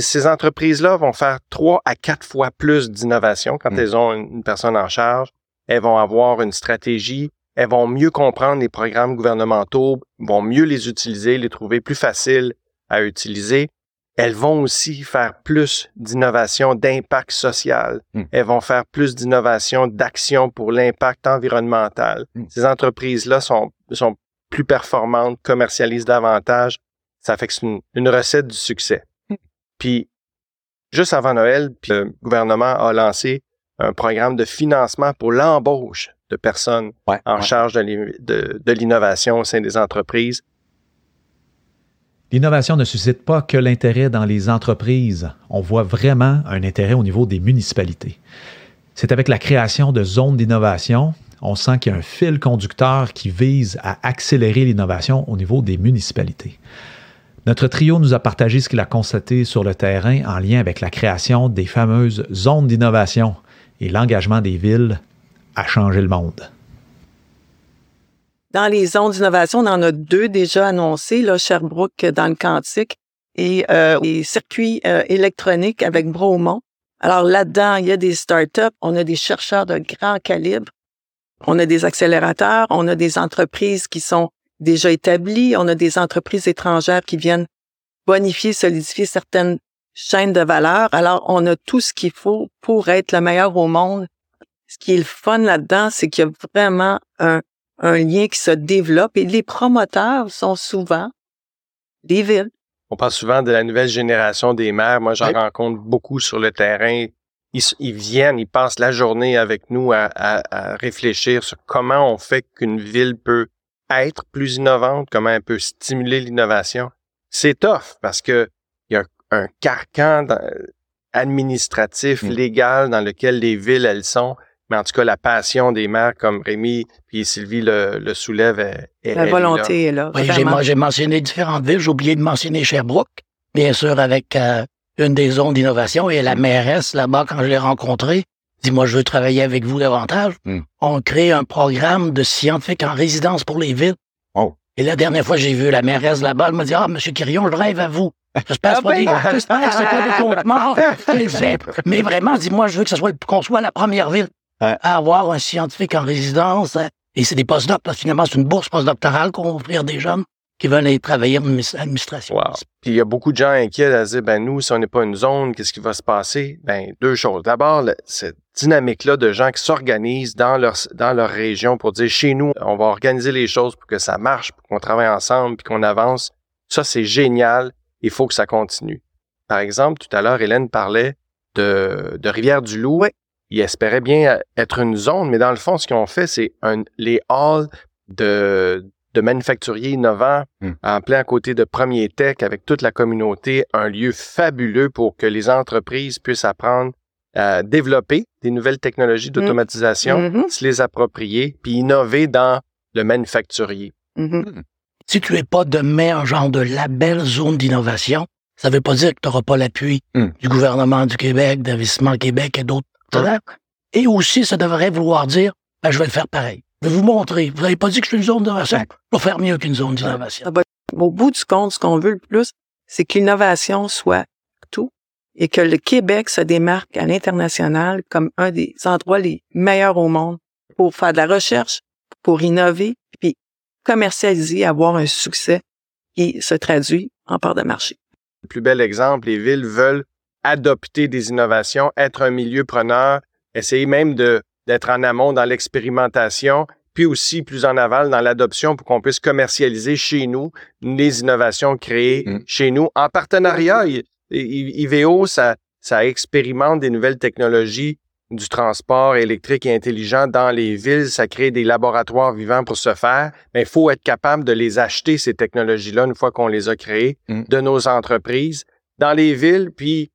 Ces 0.00 0.26
entreprises-là 0.26 0.96
vont 0.96 1.12
faire 1.12 1.38
trois 1.50 1.80
à 1.84 1.94
quatre 1.94 2.26
fois 2.26 2.50
plus 2.50 2.90
d'innovation 2.90 3.58
quand 3.58 3.70
mm. 3.70 3.78
elles 3.78 3.96
ont 3.96 4.12
une 4.12 4.42
personne 4.42 4.76
en 4.76 4.88
charge. 4.88 5.30
Elles 5.66 5.82
vont 5.82 5.98
avoir 5.98 6.40
une 6.40 6.52
stratégie, 6.52 7.30
elles 7.54 7.68
vont 7.68 7.86
mieux 7.86 8.10
comprendre 8.10 8.60
les 8.60 8.68
programmes 8.68 9.16
gouvernementaux, 9.16 10.00
vont 10.18 10.42
mieux 10.42 10.64
les 10.64 10.88
utiliser, 10.88 11.38
les 11.38 11.48
trouver 11.48 11.80
plus 11.80 11.94
faciles 11.94 12.54
à 12.88 13.02
utiliser, 13.02 13.68
elles 14.18 14.34
vont 14.34 14.62
aussi 14.62 15.04
faire 15.04 15.40
plus 15.44 15.88
d'innovation 15.94 16.74
d'impact 16.74 17.30
social. 17.30 18.00
Hmm. 18.14 18.24
Elles 18.32 18.44
vont 18.44 18.60
faire 18.60 18.84
plus 18.86 19.14
d'innovation 19.14 19.86
d'action 19.86 20.50
pour 20.50 20.72
l'impact 20.72 21.28
environnemental. 21.28 22.26
Hmm. 22.34 22.44
Ces 22.48 22.64
entreprises-là 22.64 23.40
sont, 23.40 23.70
sont 23.92 24.16
plus 24.50 24.64
performantes, 24.64 25.38
commercialisent 25.44 26.04
davantage. 26.04 26.78
Ça 27.20 27.36
fait 27.36 27.46
que 27.46 27.52
c'est 27.52 27.80
une, 27.94 28.08
recette 28.08 28.48
du 28.48 28.56
succès. 28.56 29.04
Hmm. 29.30 29.36
Puis, 29.78 30.08
juste 30.92 31.12
avant 31.12 31.34
Noël, 31.34 31.70
le 31.88 32.12
gouvernement 32.20 32.74
a 32.74 32.92
lancé 32.92 33.44
un 33.78 33.92
programme 33.92 34.34
de 34.34 34.44
financement 34.44 35.12
pour 35.14 35.30
l'embauche 35.30 36.10
de 36.30 36.36
personnes 36.36 36.90
en 37.24 37.40
charge 37.40 37.74
de 37.74 38.72
l'innovation 38.72 39.38
au 39.38 39.44
sein 39.44 39.60
des 39.60 39.76
entreprises. 39.76 40.42
L'innovation 42.30 42.76
ne 42.76 42.84
suscite 42.84 43.24
pas 43.24 43.40
que 43.40 43.56
l'intérêt 43.56 44.10
dans 44.10 44.26
les 44.26 44.50
entreprises, 44.50 45.30
on 45.48 45.62
voit 45.62 45.82
vraiment 45.82 46.42
un 46.44 46.62
intérêt 46.62 46.92
au 46.92 47.02
niveau 47.02 47.24
des 47.24 47.40
municipalités. 47.40 48.18
C'est 48.94 49.12
avec 49.12 49.28
la 49.28 49.38
création 49.38 49.92
de 49.92 50.04
zones 50.04 50.36
d'innovation, 50.36 51.14
on 51.40 51.54
sent 51.54 51.78
qu'il 51.78 51.92
y 51.92 51.94
a 51.94 51.98
un 51.98 52.02
fil 52.02 52.38
conducteur 52.38 53.14
qui 53.14 53.30
vise 53.30 53.78
à 53.82 53.98
accélérer 54.06 54.66
l'innovation 54.66 55.26
au 55.30 55.38
niveau 55.38 55.62
des 55.62 55.78
municipalités. 55.78 56.58
Notre 57.46 57.66
trio 57.66 57.98
nous 57.98 58.12
a 58.12 58.18
partagé 58.18 58.60
ce 58.60 58.68
qu'il 58.68 58.80
a 58.80 58.84
constaté 58.84 59.46
sur 59.46 59.64
le 59.64 59.74
terrain 59.74 60.22
en 60.26 60.38
lien 60.38 60.60
avec 60.60 60.82
la 60.82 60.90
création 60.90 61.48
des 61.48 61.64
fameuses 61.64 62.26
zones 62.30 62.66
d'innovation 62.66 63.36
et 63.80 63.88
l'engagement 63.88 64.42
des 64.42 64.58
villes 64.58 65.00
à 65.56 65.66
changer 65.66 66.02
le 66.02 66.08
monde. 66.08 66.50
Dans 68.52 68.68
les 68.68 68.86
zones 68.86 69.12
d'innovation, 69.12 69.60
on 69.60 69.66
en 69.66 69.82
a 69.82 69.92
deux 69.92 70.28
déjà 70.28 70.68
annoncés, 70.68 71.20
là, 71.20 71.36
Sherbrooke 71.36 72.06
dans 72.06 72.28
le 72.28 72.34
Quantique 72.34 72.96
et 73.34 73.64
euh, 73.70 74.00
les 74.02 74.24
circuits 74.24 74.80
euh, 74.86 75.02
électroniques 75.08 75.82
avec 75.82 76.08
Bromont. 76.08 76.62
Alors 77.00 77.22
là-dedans, 77.22 77.76
il 77.76 77.86
y 77.86 77.92
a 77.92 77.96
des 77.96 78.14
startups, 78.14 78.74
on 78.80 78.96
a 78.96 79.04
des 79.04 79.16
chercheurs 79.16 79.66
de 79.66 79.78
grand 79.78 80.18
calibre, 80.20 80.72
on 81.46 81.58
a 81.58 81.66
des 81.66 81.84
accélérateurs, 81.84 82.66
on 82.70 82.88
a 82.88 82.94
des 82.94 83.18
entreprises 83.18 83.86
qui 83.86 84.00
sont 84.00 84.30
déjà 84.60 84.90
établies, 84.90 85.54
on 85.56 85.68
a 85.68 85.74
des 85.74 85.98
entreprises 85.98 86.48
étrangères 86.48 87.02
qui 87.02 87.16
viennent 87.16 87.46
bonifier, 88.06 88.52
solidifier 88.52 89.06
certaines 89.06 89.58
chaînes 89.94 90.32
de 90.32 90.40
valeur. 90.40 90.88
Alors, 90.92 91.24
on 91.28 91.46
a 91.46 91.54
tout 91.54 91.80
ce 91.80 91.92
qu'il 91.92 92.12
faut 92.12 92.48
pour 92.60 92.88
être 92.88 93.12
le 93.12 93.20
meilleur 93.20 93.56
au 93.56 93.68
monde. 93.68 94.06
Ce 94.66 94.78
qui 94.78 94.94
est 94.94 94.98
le 94.98 95.04
fun 95.04 95.38
là-dedans, 95.38 95.90
c'est 95.90 96.08
qu'il 96.08 96.24
y 96.24 96.28
a 96.28 96.30
vraiment 96.54 96.98
un, 97.18 97.42
un 97.78 97.98
lien 97.98 98.26
qui 98.26 98.38
se 98.38 98.50
développe 98.50 99.16
et 99.16 99.24
les 99.24 99.42
promoteurs 99.42 100.30
sont 100.30 100.56
souvent 100.56 101.10
des 102.04 102.22
villes. 102.22 102.50
On 102.90 102.96
parle 102.96 103.12
souvent 103.12 103.42
de 103.42 103.50
la 103.50 103.64
nouvelle 103.64 103.88
génération 103.88 104.54
des 104.54 104.72
maires. 104.72 105.00
Moi, 105.00 105.14
j'en 105.14 105.32
rencontre 105.32 105.80
beaucoup 105.80 106.20
sur 106.20 106.38
le 106.38 106.50
terrain. 106.50 107.06
Ils, 107.52 107.94
viennent, 107.94 108.38
ils 108.38 108.46
passent 108.46 108.78
la 108.78 108.92
journée 108.92 109.36
avec 109.36 109.70
nous 109.70 109.92
à, 109.92 110.42
réfléchir 110.80 111.42
sur 111.44 111.58
comment 111.66 112.12
on 112.12 112.18
fait 112.18 112.44
qu'une 112.56 112.80
ville 112.80 113.16
peut 113.16 113.48
être 113.90 114.24
plus 114.32 114.56
innovante, 114.56 115.08
comment 115.10 115.30
elle 115.30 115.42
peut 115.42 115.58
stimuler 115.58 116.20
l'innovation. 116.20 116.90
C'est 117.30 117.58
tough 117.58 117.96
parce 118.00 118.22
que 118.22 118.48
il 118.90 118.94
y 118.94 118.96
a 118.96 119.04
un 119.30 119.48
carcan 119.60 120.26
administratif, 121.12 122.22
mm. 122.22 122.28
légal 122.28 122.90
dans 122.90 123.00
lequel 123.00 123.38
les 123.38 123.56
villes, 123.56 123.86
elles 123.86 124.04
sont 124.04 124.36
mais 124.70 124.76
en 124.76 124.84
tout 124.84 124.92
cas, 124.92 125.04
la 125.04 125.16
passion 125.16 125.72
des 125.72 125.88
maires 125.88 126.12
comme 126.18 126.42
Rémi 126.44 126.86
puis 127.06 127.24
Sylvie 127.24 127.62
le, 127.62 127.98
le 127.98 128.14
soulève. 128.14 128.58
Est, 128.60 129.14
la 129.14 129.26
volonté 129.26 129.84
est 129.84 129.92
là. 129.92 130.12
oui, 130.14 130.28
j'ai 130.60 130.74
mentionné 130.74 131.20
différentes 131.20 131.64
villes. 131.64 131.80
J'ai 131.80 131.88
oublié 131.88 132.16
de 132.16 132.20
mentionner 132.20 132.64
Sherbrooke, 132.64 133.08
bien 133.54 133.72
sûr, 133.72 133.98
avec 133.98 134.36
euh, 134.36 134.64
une 134.98 135.14
des 135.14 135.30
zones 135.30 135.54
d'innovation. 135.54 136.10
Et 136.10 136.20
la 136.20 136.34
mairesse, 136.34 136.92
là-bas, 136.92 137.24
quand 137.26 137.38
je 137.38 137.48
l'ai 137.48 137.58
rencontrée, 137.58 138.24
dit, 138.62 138.70
moi, 138.70 138.84
je 138.84 138.98
veux 138.98 139.04
travailler 139.04 139.42
avec 139.42 139.64
vous 139.64 139.78
davantage. 139.78 140.34
Hmm. 140.44 140.60
On 140.80 141.00
crée 141.00 141.32
un 141.32 141.44
programme 141.44 142.10
de 142.10 142.22
scientifiques 142.22 142.82
en 142.82 142.92
résidence 142.92 143.44
pour 143.44 143.58
les 143.58 143.72
villes. 143.72 143.94
Oh. 144.34 144.54
Et 144.76 144.82
la 144.82 144.96
dernière 144.96 145.24
fois, 145.24 145.38
j'ai 145.38 145.54
vu 145.54 145.70
la 145.70 145.80
mairesse 145.80 146.20
là-bas, 146.20 146.48
elle 146.48 146.54
m'a 146.54 146.64
dit, 146.64 146.74
ah, 146.74 146.88
Monsieur 146.88 147.12
Quirion, 147.12 147.50
je 147.50 147.56
rêve 147.56 147.80
à 147.80 147.88
vous. 147.88 148.12
J'espère 148.46 148.74
ah, 148.76 148.80
ben, 148.82 149.04
que 149.06 149.40
c'est 149.40 149.48
pas 149.48 151.16
des 151.16 151.28
Mais 151.86 152.02
vraiment, 152.02 152.36
dis-moi, 152.36 152.68
je 152.68 152.78
veux 152.78 152.84
que 152.84 152.90
ce 152.90 152.96
soit, 152.96 153.12
qu'on 153.24 153.42
soit 153.42 153.62
la 153.62 153.72
première 153.72 154.10
ville 154.10 154.28
avoir 154.60 155.30
un 155.30 155.38
scientifique 155.38 155.94
en 155.94 156.02
résidence. 156.02 156.76
Hein. 156.76 156.88
Et 157.14 157.24
c'est 157.24 157.34
des 157.34 157.44
postdocs, 157.44 157.80
parce 157.82 157.96
que 157.96 158.02
finalement, 158.02 158.26
c'est 158.26 158.36
une 158.36 158.44
bourse 158.44 158.68
postdoctorale 158.68 159.32
qu'on 159.32 159.44
va 159.44 159.50
offrir 159.50 159.84
des 159.84 159.98
jeunes 159.98 160.24
qui 160.58 160.66
veulent 160.66 160.86
aller 160.86 160.98
travailler 160.98 161.38
en 161.38 161.44
administration. 161.74 162.34
Wow. 162.34 162.54
Puis 162.80 162.90
il 162.90 162.94
y 162.94 163.00
a 163.00 163.04
beaucoup 163.04 163.30
de 163.30 163.36
gens 163.36 163.50
inquiets 163.50 163.92
à 163.94 164.04
dire, 164.04 164.22
ben 164.22 164.44
nous, 164.44 164.60
si 164.60 164.72
on 164.72 164.78
n'est 164.78 164.88
pas 164.88 165.04
une 165.04 165.14
zone, 165.14 165.54
qu'est-ce 165.54 165.72
qui 165.72 165.80
va 165.80 165.92
se 165.92 166.02
passer? 166.02 166.58
Ben 166.64 166.92
deux 167.00 167.14
choses. 167.14 167.44
D'abord, 167.44 167.84
cette 168.04 168.36
dynamique-là 168.56 169.16
de 169.16 169.32
gens 169.32 169.50
qui 169.52 169.62
s'organisent 169.62 170.34
dans 170.34 170.58
leur, 170.58 170.74
dans 170.94 171.12
leur 171.12 171.30
région 171.30 171.78
pour 171.78 171.92
dire, 171.92 172.10
chez 172.10 172.34
nous, 172.34 172.52
on 172.60 172.76
va 172.76 172.86
organiser 172.86 173.30
les 173.30 173.46
choses 173.46 173.76
pour 173.76 173.86
que 173.86 173.98
ça 173.98 174.18
marche, 174.18 174.50
pour 174.52 174.64
qu'on 174.64 174.80
travaille 174.80 175.08
ensemble, 175.08 175.56
puis 175.56 175.64
qu'on 175.64 175.84
avance. 175.84 176.32
Ça, 176.68 176.82
c'est 176.82 177.04
génial. 177.04 177.72
Il 178.00 178.10
faut 178.10 178.26
que 178.26 178.34
ça 178.34 178.46
continue. 178.46 179.00
Par 179.46 179.58
exemple, 179.58 179.98
tout 179.98 180.14
à 180.14 180.22
l'heure, 180.22 180.42
Hélène 180.42 180.68
parlait 180.68 181.14
de, 181.54 182.18
de 182.20 182.28
Rivière-du-Loup. 182.28 183.02
Oui 183.02 183.08
ils 183.50 183.60
espéraient 183.60 184.00
bien 184.00 184.38
être 184.56 184.78
une 184.78 184.96
zone, 184.96 185.30
mais 185.30 185.38
dans 185.38 185.50
le 185.50 185.56
fond, 185.56 185.78
ce 185.78 185.86
qu'ils 185.86 185.96
ont 185.96 186.06
fait, 186.06 186.26
c'est 186.26 186.52
les 186.98 187.20
halls 187.28 187.68
de, 188.08 188.84
de 189.14 189.20
manufacturiers 189.20 189.90
innovants 189.90 190.44
hmm. 190.60 190.72
en 190.82 191.00
plein 191.00 191.18
à 191.18 191.24
côté 191.24 191.54
de 191.54 191.64
Premier 191.64 192.08
Tech 192.08 192.36
avec 192.42 192.64
toute 192.64 192.82
la 192.82 192.92
communauté, 192.92 193.64
un 193.72 193.88
lieu 193.88 194.12
fabuleux 194.12 194.90
pour 194.90 195.16
que 195.16 195.26
les 195.26 195.48
entreprises 195.50 196.18
puissent 196.18 196.44
apprendre 196.44 196.92
à 197.34 197.62
développer 197.62 198.24
des 198.42 198.50
nouvelles 198.50 198.78
technologies 198.78 199.30
hmm. 199.30 199.32
d'automatisation, 199.32 200.18
mm-hmm. 200.18 200.48
se 200.48 200.64
les 200.64 200.80
approprier, 200.80 201.56
puis 201.62 201.72
innover 201.72 202.26
dans 202.26 202.60
le 202.94 203.04
manufacturier. 203.04 203.92
Mm-hmm. 204.18 204.48
Hmm. 204.48 204.62
Si 205.06 205.20
tu 205.20 205.32
n'es 205.32 205.44
pas 205.44 205.64
demain 205.64 206.18
un 206.18 206.24
genre 206.24 206.50
de 206.50 206.60
label 206.60 207.20
zone 207.20 207.56
d'innovation, 207.56 208.26
ça 208.56 208.70
ne 208.70 208.74
veut 208.74 208.80
pas 208.80 208.94
dire 208.94 209.10
que 209.10 209.20
tu 209.22 209.28
n'auras 209.28 209.42
pas 209.42 209.56
l'appui 209.56 210.02
du 210.14 210.48
gouvernement 210.48 211.06
du 211.06 211.16
Québec, 211.16 211.62
d'Investissement 211.62 212.16
Québec 212.16 212.58
et 212.58 212.64
d'autres 212.64 212.88
et 213.92 214.06
aussi, 214.06 214.44
ça 214.44 214.56
devrait 214.56 214.90
vouloir 214.90 215.26
dire, 215.26 215.52
ben, 215.82 215.90
je 215.90 215.98
vais 215.98 216.04
le 216.04 216.10
faire 216.10 216.28
pareil. 216.28 216.62
Je 216.82 216.88
vais 216.88 216.94
vous 216.94 217.02
montrer. 217.02 217.50
Vous 217.50 217.62
n'avez 217.62 217.76
pas 217.76 217.88
dit 217.88 218.00
que 218.00 218.06
je 218.06 218.10
suis 218.10 218.16
une 218.18 218.22
zone 218.22 218.42
d'innovation? 218.42 218.78
Je 219.12 219.18
vais 219.18 219.22
faire 219.22 219.38
mieux 219.38 219.58
qu'une 219.58 219.74
zone 219.74 219.94
d'innovation. 219.94 220.52
Au 220.92 221.10
bout 221.10 221.30
du 221.30 221.44
compte, 221.44 221.72
ce 221.72 221.78
qu'on 221.78 221.98
veut 221.98 222.12
le 222.12 222.18
plus, 222.18 222.52
c'est 222.86 223.04
que 223.04 223.18
l'innovation 223.18 223.88
soit 223.88 224.26
tout 224.70 224.90
et 225.34 225.48
que 225.48 225.60
le 225.60 225.76
Québec 225.76 226.28
se 226.28 226.40
démarque 226.40 226.96
à 226.96 227.06
l'international 227.06 228.02
comme 228.10 228.30
un 228.36 228.50
des 228.50 228.74
endroits 228.84 229.18
les 229.18 229.42
meilleurs 229.54 229.96
au 229.96 230.08
monde 230.08 230.38
pour 230.76 230.94
faire 230.94 231.12
de 231.12 231.18
la 231.18 231.26
recherche, 231.26 231.80
pour 232.22 232.42
innover, 232.42 232.94
puis 233.20 233.36
commercialiser, 233.84 234.64
avoir 234.64 234.96
un 234.96 235.06
succès 235.06 235.60
qui 236.14 236.40
se 236.42 236.54
traduit 236.54 237.10
en 237.26 237.38
part 237.38 237.54
de 237.54 237.62
marché. 237.62 237.96
Le 238.42 238.48
plus 238.48 238.60
bel 238.60 238.80
exemple, 238.80 239.28
les 239.28 239.38
villes 239.38 239.66
veulent 239.66 240.04
adopter 240.42 241.08
des 241.08 241.30
innovations, 241.30 241.92
être 241.96 242.22
un 242.22 242.30
milieu 242.30 242.64
preneur, 242.64 243.20
essayer 243.54 243.86
même 243.86 244.14
de, 244.14 244.42
d'être 244.66 244.90
en 244.90 245.02
amont 245.02 245.32
dans 245.32 245.44
l'expérimentation, 245.44 246.66
puis 246.94 247.06
aussi 247.06 247.42
plus 247.42 247.64
en 247.64 247.76
aval 247.76 248.10
dans 248.10 248.20
l'adoption 248.20 248.76
pour 248.76 248.86
qu'on 248.86 249.00
puisse 249.00 249.20
commercialiser 249.20 249.96
chez 249.96 250.26
nous 250.26 250.50
les 250.80 251.20
innovations 251.20 251.76
créées 251.76 252.24
mm. 252.26 252.38
chez 252.46 252.70
nous 252.70 252.88
en 252.94 253.08
partenariat. 253.08 253.84
IVO, 254.30 255.26
ça, 255.26 255.56
ça 255.80 256.04
expérimente 256.04 256.80
des 256.80 256.90
nouvelles 256.90 257.18
technologies 257.18 257.98
du 258.30 258.48
transport 258.48 259.16
électrique 259.16 259.64
et 259.64 259.74
intelligent 259.74 260.26
dans 260.26 260.50
les 260.50 260.76
villes, 260.76 261.08
ça 261.08 261.26
crée 261.28 261.50
des 261.50 261.64
laboratoires 261.64 262.34
vivants 262.34 262.62
pour 262.62 262.76
se 262.76 262.94
faire, 262.94 263.32
mais 263.54 263.62
il 263.62 263.66
faut 263.66 263.90
être 263.90 264.02
capable 264.02 264.44
de 264.44 264.52
les 264.52 264.78
acheter, 264.78 265.16
ces 265.16 265.32
technologies-là, 265.32 266.04
une 266.04 266.14
fois 266.14 266.30
qu'on 266.30 266.48
les 266.48 266.68
a 266.68 266.76
créées, 266.76 267.16
mm. 267.28 267.44
de 267.48 267.60
nos 267.60 267.88
entreprises 267.88 268.64
dans 268.98 269.12
les 269.12 269.34
villes. 269.34 269.70
Puis 269.74 270.10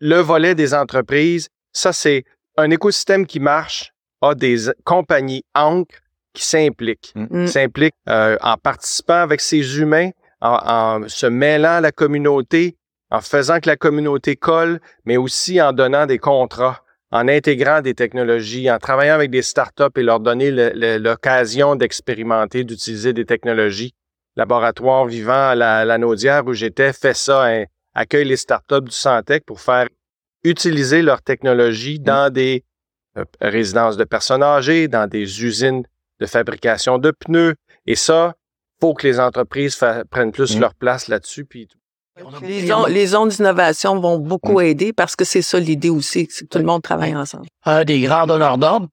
le 0.00 0.16
volet 0.16 0.54
des 0.54 0.74
entreprises, 0.74 1.48
ça, 1.72 1.92
c'est 1.92 2.24
un 2.56 2.70
écosystème 2.70 3.26
qui 3.26 3.40
marche, 3.40 3.92
a 4.20 4.34
des 4.34 4.70
compagnies 4.84 5.44
ancres 5.54 6.00
qui 6.32 6.44
s'impliquent, 6.44 7.12
mm. 7.14 7.42
mm. 7.42 7.46
s'impliquent 7.46 7.94
euh, 8.08 8.36
en 8.42 8.56
participant 8.56 9.14
avec 9.22 9.40
ces 9.40 9.78
humains, 9.78 10.10
en, 10.40 11.02
en 11.02 11.08
se 11.08 11.26
mêlant 11.26 11.76
à 11.76 11.80
la 11.80 11.92
communauté, 11.92 12.76
en 13.10 13.20
faisant 13.20 13.60
que 13.60 13.68
la 13.68 13.76
communauté 13.76 14.36
colle, 14.36 14.80
mais 15.04 15.16
aussi 15.16 15.60
en 15.60 15.72
donnant 15.72 16.06
des 16.06 16.18
contrats 16.18 16.84
en 17.14 17.28
intégrant 17.28 17.80
des 17.80 17.94
technologies, 17.94 18.68
en 18.68 18.78
travaillant 18.78 19.14
avec 19.14 19.30
des 19.30 19.42
startups 19.42 19.84
et 19.94 20.02
leur 20.02 20.18
donner 20.18 20.50
l'occasion 20.98 21.76
d'expérimenter, 21.76 22.64
d'utiliser 22.64 23.12
des 23.12 23.24
technologies. 23.24 23.94
Laboratoire 24.34 25.06
vivant 25.06 25.50
à 25.50 25.54
la, 25.54 25.84
la 25.84 25.96
Naudière 25.96 26.44
où 26.44 26.54
j'étais 26.54 26.92
fait 26.92 27.14
ça, 27.14 27.44
hein, 27.44 27.66
accueille 27.94 28.26
les 28.26 28.36
startups 28.36 28.82
du 28.82 28.94
Santec 28.94 29.44
pour 29.44 29.60
faire 29.60 29.88
utiliser 30.44 31.02
leur 31.02 31.22
technologie 31.22 31.98
mm. 32.00 32.04
dans 32.04 32.32
des 32.32 32.64
euh, 33.16 33.24
résidences 33.40 33.96
de 33.96 34.04
personnes 34.04 34.42
âgées, 34.42 34.88
dans 34.88 35.08
des 35.08 35.44
usines 35.44 35.84
de 36.20 36.26
fabrication 36.26 36.98
de 36.98 37.10
pneus. 37.10 37.54
Et 37.86 37.96
ça, 37.96 38.34
faut 38.80 38.94
que 38.94 39.06
les 39.06 39.20
entreprises 39.20 39.78
prennent 40.10 40.32
plus 40.32 40.56
mm. 40.56 40.60
leur 40.60 40.74
place 40.74 41.08
là-dessus. 41.08 41.44
Puis 41.44 41.68
les, 42.42 43.06
zones, 43.06 43.28
d'innovation 43.28 43.98
vont 43.98 44.18
beaucoup 44.18 44.60
aider 44.60 44.92
parce 44.92 45.16
que 45.16 45.24
c'est 45.24 45.42
ça 45.42 45.58
l'idée 45.58 45.90
aussi, 45.90 46.28
que 46.28 46.44
tout 46.44 46.58
le 46.58 46.64
monde 46.64 46.82
travaille 46.82 47.16
ensemble. 47.16 47.46
Un 47.64 47.84
des 47.84 48.00
grands 48.02 48.26
donneurs 48.26 48.58
d'ordre, 48.58 48.88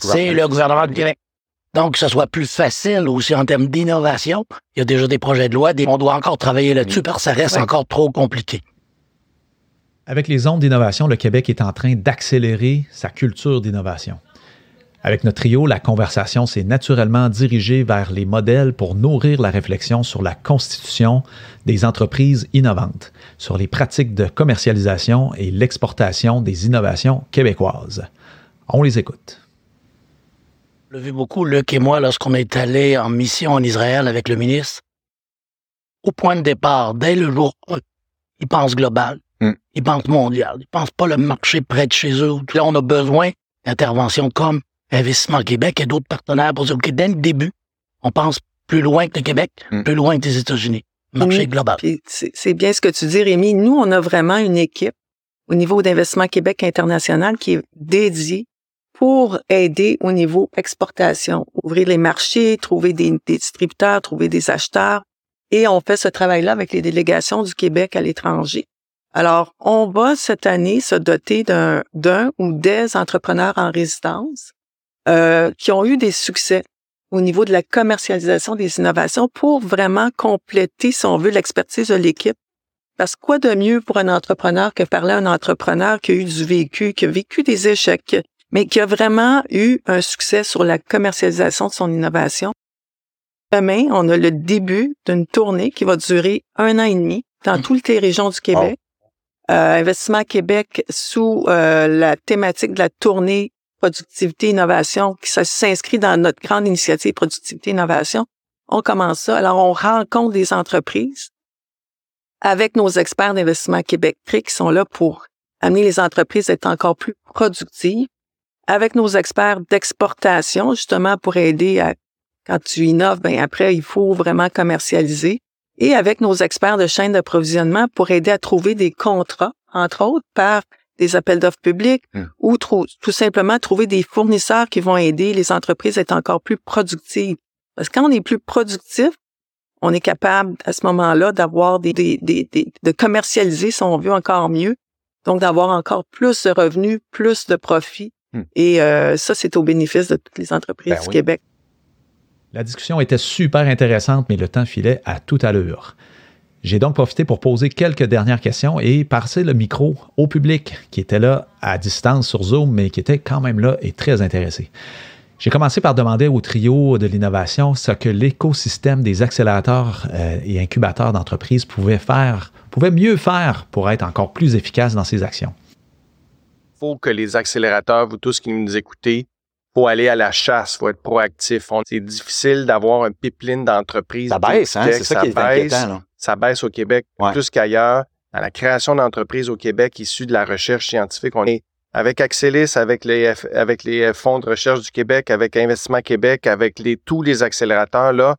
c'est 0.00 0.32
le 0.32 0.46
gouvernement 0.46 0.86
du 0.86 0.94
Québec. 0.94 1.18
Donc, 1.76 1.92
que 1.92 1.98
ce 1.98 2.08
soit 2.08 2.26
plus 2.26 2.50
facile 2.50 3.06
aussi 3.06 3.34
en 3.34 3.44
termes 3.44 3.66
d'innovation, 3.66 4.46
il 4.74 4.78
y 4.78 4.82
a 4.82 4.86
déjà 4.86 5.06
des 5.06 5.18
projets 5.18 5.50
de 5.50 5.54
loi, 5.54 5.72
on 5.86 5.98
doit 5.98 6.14
encore 6.14 6.38
travailler 6.38 6.72
là-dessus 6.72 7.02
parce 7.02 7.18
que 7.18 7.22
ça 7.24 7.34
reste 7.34 7.58
encore 7.58 7.86
trop 7.86 8.10
compliqué. 8.10 8.62
Avec 10.06 10.26
les 10.26 10.38
zones 10.38 10.58
d'innovation, 10.58 11.06
le 11.06 11.16
Québec 11.16 11.50
est 11.50 11.60
en 11.60 11.74
train 11.74 11.94
d'accélérer 11.94 12.86
sa 12.90 13.10
culture 13.10 13.60
d'innovation. 13.60 14.18
Avec 15.02 15.22
notre 15.22 15.42
trio, 15.42 15.66
la 15.66 15.78
conversation 15.78 16.46
s'est 16.46 16.64
naturellement 16.64 17.28
dirigée 17.28 17.82
vers 17.82 18.10
les 18.10 18.24
modèles 18.24 18.72
pour 18.72 18.94
nourrir 18.94 19.42
la 19.42 19.50
réflexion 19.50 20.02
sur 20.02 20.22
la 20.22 20.34
constitution 20.34 21.24
des 21.66 21.84
entreprises 21.84 22.48
innovantes, 22.54 23.12
sur 23.36 23.58
les 23.58 23.66
pratiques 23.66 24.14
de 24.14 24.24
commercialisation 24.24 25.34
et 25.34 25.50
l'exportation 25.50 26.40
des 26.40 26.64
innovations 26.64 27.24
québécoises. 27.32 28.06
On 28.66 28.82
les 28.82 28.98
écoute. 28.98 29.45
Je 30.92 30.98
vu 30.98 31.12
beaucoup, 31.12 31.44
Luc 31.44 31.72
et 31.72 31.80
moi, 31.80 31.98
lorsqu'on 31.98 32.34
est 32.34 32.56
allé 32.56 32.96
en 32.96 33.08
mission 33.08 33.52
en 33.52 33.62
Israël 33.62 34.06
avec 34.06 34.28
le 34.28 34.36
ministre. 34.36 34.82
Au 36.04 36.12
point 36.12 36.36
de 36.36 36.42
départ, 36.42 36.94
dès 36.94 37.16
le 37.16 37.32
jour 37.32 37.54
1, 37.68 37.78
ils 38.40 38.46
pensent 38.46 38.76
global, 38.76 39.18
hmm. 39.40 39.52
ils 39.74 39.82
pensent 39.82 40.06
mondial, 40.06 40.58
ils 40.60 40.68
pensent 40.68 40.92
pas 40.92 41.08
le 41.08 41.16
marché 41.16 41.60
près 41.60 41.88
de 41.88 41.92
chez 41.92 42.12
eux. 42.12 42.34
Là, 42.54 42.64
on 42.64 42.74
a 42.76 42.82
besoin 42.82 43.30
d'interventions 43.64 44.30
comme 44.30 44.60
Investissement 44.92 45.42
Québec 45.42 45.80
et 45.80 45.86
d'autres 45.86 46.06
partenaires 46.08 46.54
pour 46.54 46.66
dire, 46.66 46.76
OK, 46.76 46.88
dès 46.90 47.08
le 47.08 47.16
début, 47.16 47.50
on 48.02 48.12
pense 48.12 48.38
plus 48.68 48.80
loin 48.80 49.08
que 49.08 49.18
le 49.18 49.24
Québec, 49.24 49.50
mm. 49.72 49.82
plus 49.82 49.94
loin 49.96 50.20
que 50.20 50.24
les 50.24 50.38
États-Unis. 50.38 50.84
Marché 51.12 51.46
global. 51.46 51.78
C'est 52.06 52.54
bien 52.54 52.72
ce 52.72 52.80
que 52.80 52.88
tu 52.88 53.06
dis, 53.06 53.22
Rémi. 53.22 53.54
Nous, 53.54 53.74
on 53.74 53.90
a 53.90 54.00
vraiment 54.00 54.36
une 54.36 54.56
équipe 54.56 54.94
au 55.48 55.54
niveau 55.54 55.82
d'Investissement 55.82 56.28
Québec 56.28 56.62
international 56.62 57.38
qui 57.38 57.54
est 57.54 57.62
dédiée 57.74 58.46
pour 58.98 59.38
aider 59.50 59.98
au 60.00 60.10
niveau 60.10 60.48
exportation, 60.56 61.44
ouvrir 61.62 61.88
les 61.88 61.98
marchés, 61.98 62.56
trouver 62.56 62.94
des, 62.94 63.18
distributeurs, 63.26 64.00
trouver 64.00 64.28
des 64.28 64.50
acheteurs. 64.50 65.02
Et 65.50 65.68
on 65.68 65.80
fait 65.80 65.98
ce 65.98 66.08
travail-là 66.08 66.52
avec 66.52 66.72
les 66.72 66.80
délégations 66.80 67.42
du 67.42 67.54
Québec 67.54 67.94
à 67.94 68.00
l'étranger. 68.00 68.66
Alors, 69.12 69.54
on 69.60 69.86
va 69.86 70.16
cette 70.16 70.46
année 70.46 70.80
se 70.80 70.94
doter 70.94 71.44
d'un 71.44 72.30
ou 72.38 72.52
des 72.52 72.96
entrepreneurs 72.96 73.54
en 73.56 73.70
résidence 73.70 74.52
euh, 75.08 75.52
qui 75.58 75.72
ont 75.72 75.84
eu 75.84 75.98
des 75.98 76.10
succès 76.10 76.64
au 77.10 77.20
niveau 77.20 77.44
de 77.44 77.52
la 77.52 77.62
commercialisation 77.62 78.56
des 78.56 78.78
innovations 78.78 79.28
pour 79.28 79.60
vraiment 79.60 80.08
compléter, 80.16 80.90
si 80.90 81.06
on 81.06 81.18
veut, 81.18 81.30
l'expertise 81.30 81.88
de 81.88 81.94
l'équipe. 81.94 82.36
Parce 82.96 83.14
quoi 83.14 83.38
de 83.38 83.54
mieux 83.54 83.82
pour 83.82 83.98
un 83.98 84.08
entrepreneur 84.08 84.72
que 84.72 84.82
parler 84.82 85.12
à 85.12 85.18
un 85.18 85.26
entrepreneur 85.26 86.00
qui 86.00 86.12
a 86.12 86.14
eu 86.14 86.24
du 86.24 86.44
vécu, 86.44 86.94
qui 86.94 87.04
a 87.04 87.08
vécu 87.08 87.42
des 87.42 87.68
échecs, 87.68 88.16
mais 88.52 88.66
qui 88.66 88.80
a 88.80 88.86
vraiment 88.86 89.42
eu 89.50 89.80
un 89.86 90.00
succès 90.00 90.44
sur 90.44 90.64
la 90.64 90.78
commercialisation 90.78 91.68
de 91.68 91.72
son 91.72 91.92
innovation. 91.92 92.52
Demain, 93.52 93.86
on 93.90 94.08
a 94.08 94.16
le 94.16 94.30
début 94.30 94.96
d'une 95.06 95.26
tournée 95.26 95.70
qui 95.70 95.84
va 95.84 95.96
durer 95.96 96.44
un 96.56 96.78
an 96.78 96.84
et 96.84 96.94
demi 96.94 97.24
dans 97.44 97.58
mmh. 97.58 97.62
toutes 97.62 97.88
les 97.88 97.98
régions 97.98 98.30
du 98.30 98.40
Québec. 98.40 98.78
Euh, 99.50 99.80
Investissement 99.80 100.24
Québec 100.24 100.84
sous 100.90 101.44
euh, 101.46 101.86
la 101.86 102.16
thématique 102.16 102.74
de 102.74 102.80
la 102.80 102.88
tournée 102.88 103.52
productivité 103.78 104.50
innovation 104.50 105.14
qui 105.14 105.30
s'inscrit 105.30 105.98
dans 105.98 106.20
notre 106.20 106.40
grande 106.42 106.66
initiative 106.66 107.12
productivité 107.12 107.70
innovation. 107.70 108.26
On 108.68 108.82
commence 108.82 109.20
ça. 109.20 109.36
Alors, 109.36 109.58
on 109.58 109.72
rencontre 109.72 110.32
des 110.32 110.52
entreprises 110.52 111.30
avec 112.40 112.76
nos 112.76 112.88
experts 112.88 113.34
d'investissement 113.34 113.82
Québec 113.82 114.16
qui 114.26 114.42
sont 114.48 114.70
là 114.70 114.84
pour 114.84 115.26
amener 115.60 115.82
les 115.82 116.00
entreprises 116.00 116.50
à 116.50 116.54
être 116.54 116.66
encore 116.66 116.96
plus 116.96 117.14
productives, 117.32 118.08
avec 118.66 118.94
nos 118.94 119.08
experts 119.08 119.60
d'exportation, 119.70 120.72
justement 120.72 121.16
pour 121.16 121.36
aider 121.36 121.80
à, 121.80 121.94
quand 122.46 122.62
tu 122.62 122.86
innoves, 122.86 123.20
ben 123.20 123.38
après, 123.38 123.74
il 123.74 123.82
faut 123.82 124.12
vraiment 124.12 124.48
commercialiser, 124.48 125.40
et 125.78 125.94
avec 125.94 126.20
nos 126.20 126.34
experts 126.34 126.78
de 126.78 126.86
chaîne 126.86 127.12
d'approvisionnement 127.12 127.86
pour 127.94 128.10
aider 128.10 128.30
à 128.30 128.38
trouver 128.38 128.74
des 128.74 128.90
contrats, 128.90 129.52
entre 129.72 130.04
autres, 130.04 130.26
par 130.34 130.62
des 130.98 131.14
appels 131.14 131.38
d'offres 131.38 131.60
publics 131.60 132.04
hmm. 132.14 132.24
ou 132.38 132.56
tout 132.56 133.12
simplement 133.12 133.58
trouver 133.58 133.86
des 133.86 134.02
fournisseurs 134.02 134.68
qui 134.68 134.80
vont 134.80 134.96
aider 134.96 135.34
les 135.34 135.52
entreprises 135.52 135.98
à 135.98 136.00
être 136.00 136.12
encore 136.12 136.40
plus 136.40 136.56
productives. 136.56 137.36
Parce 137.74 137.90
que 137.90 138.00
quand 138.00 138.06
on 138.06 138.10
est 138.10 138.22
plus 138.22 138.38
productif, 138.38 139.10
on 139.82 139.92
est 139.92 140.00
capable 140.00 140.56
à 140.64 140.72
ce 140.72 140.86
moment-là 140.86 141.32
d'avoir 141.32 141.78
des, 141.78 141.92
des, 141.92 142.18
des, 142.22 142.48
de 142.82 142.92
commercialiser, 142.92 143.70
si 143.70 143.82
on 143.82 143.98
veut, 143.98 144.12
encore 144.12 144.48
mieux. 144.48 144.76
Donc, 145.26 145.40
d'avoir 145.40 145.68
encore 145.70 146.04
plus 146.06 146.44
de 146.44 146.50
revenus, 146.50 147.00
plus 147.10 147.46
de 147.46 147.56
profits. 147.56 148.12
Hmm. 148.32 148.42
Et 148.54 148.80
euh, 148.80 149.16
ça, 149.16 149.34
c'est 149.34 149.56
au 149.56 149.62
bénéfice 149.62 150.08
de 150.08 150.16
toutes 150.16 150.38
les 150.38 150.52
entreprises 150.52 150.94
ben 150.94 151.02
du 151.02 151.08
Québec. 151.08 151.40
La 152.52 152.64
discussion 152.64 153.00
était 153.00 153.18
super 153.18 153.66
intéressante, 153.66 154.26
mais 154.28 154.36
le 154.36 154.48
temps 154.48 154.64
filait 154.64 155.02
à 155.04 155.20
toute 155.20 155.44
allure. 155.44 155.96
J'ai 156.62 156.78
donc 156.78 156.94
profité 156.94 157.24
pour 157.24 157.38
poser 157.38 157.68
quelques 157.68 158.04
dernières 158.04 158.40
questions 158.40 158.80
et 158.80 159.04
passer 159.04 159.44
le 159.44 159.52
micro 159.52 159.94
au 160.16 160.26
public 160.26 160.74
qui 160.90 161.00
était 161.00 161.18
là 161.18 161.48
à 161.60 161.78
distance 161.78 162.26
sur 162.26 162.42
Zoom, 162.42 162.72
mais 162.72 162.90
qui 162.90 162.98
était 162.98 163.18
quand 163.18 163.40
même 163.40 163.60
là 163.60 163.76
et 163.82 163.92
très 163.92 164.20
intéressé. 164.22 164.70
J'ai 165.38 165.50
commencé 165.50 165.80
par 165.80 165.94
demander 165.94 166.28
au 166.28 166.40
trio 166.40 166.96
de 166.96 167.06
l'innovation 167.06 167.74
ce 167.74 167.92
que 167.92 168.08
l'écosystème 168.08 169.02
des 169.02 169.22
accélérateurs 169.22 170.08
euh, 170.14 170.38
et 170.44 170.58
incubateurs 170.58 171.12
d'entreprises 171.12 171.66
pouvait 171.66 171.98
faire, 171.98 172.52
pouvait 172.70 172.90
mieux 172.90 173.16
faire 173.16 173.66
pour 173.70 173.90
être 173.90 174.02
encore 174.02 174.32
plus 174.32 174.54
efficace 174.56 174.94
dans 174.94 175.04
ses 175.04 175.22
actions. 175.22 175.52
Il 176.76 176.78
faut 176.78 176.96
que 176.96 177.10
les 177.10 177.36
accélérateurs, 177.36 178.08
vous 178.08 178.18
tous 178.18 178.40
qui 178.40 178.50
nous 178.50 178.76
écoutez, 178.76 179.26
faut 179.74 179.86
aller 179.86 180.08
à 180.08 180.16
la 180.16 180.30
chasse, 180.30 180.76
faut 180.76 180.88
être 180.88 181.02
proactif. 181.02 181.70
C'est 181.86 182.00
difficile 182.00 182.66
d'avoir 182.66 183.04
un 183.04 183.12
pipeline 183.12 183.64
d'entreprise. 183.64 184.30
Ça 184.30 184.38
baisse, 184.38 184.76
hein? 184.76 184.88
C'est 184.92 185.04
ça, 185.04 185.20
qui 185.20 185.28
est 185.28 185.38
inquiétant. 185.38 185.86
Là 185.88 186.02
ça 186.16 186.36
baisse 186.36 186.64
au 186.64 186.70
Québec 186.70 187.06
plus 187.32 187.50
qu'ailleurs. 187.50 188.04
Dans 188.32 188.40
la 188.40 188.50
création 188.50 188.94
d'entreprises 188.94 189.48
au 189.48 189.56
Québec 189.56 189.98
issues 189.98 190.26
de 190.26 190.32
la 190.32 190.44
recherche 190.44 190.88
scientifique, 190.88 191.36
on 191.36 191.46
est 191.46 191.62
avec 191.92 192.20
Axelis, 192.20 192.72
avec 192.74 193.04
les, 193.06 193.32
avec 193.54 193.84
les 193.84 194.12
fonds 194.12 194.38
de 194.40 194.50
recherche 194.50 194.80
du 194.80 194.90
Québec, 194.90 195.30
avec 195.30 195.56
Investissement 195.56 196.02
Québec, 196.02 196.46
avec 196.46 196.78
les, 196.78 196.98
tous 196.98 197.22
les 197.22 197.42
accélérateurs, 197.42 198.12
là, 198.12 198.36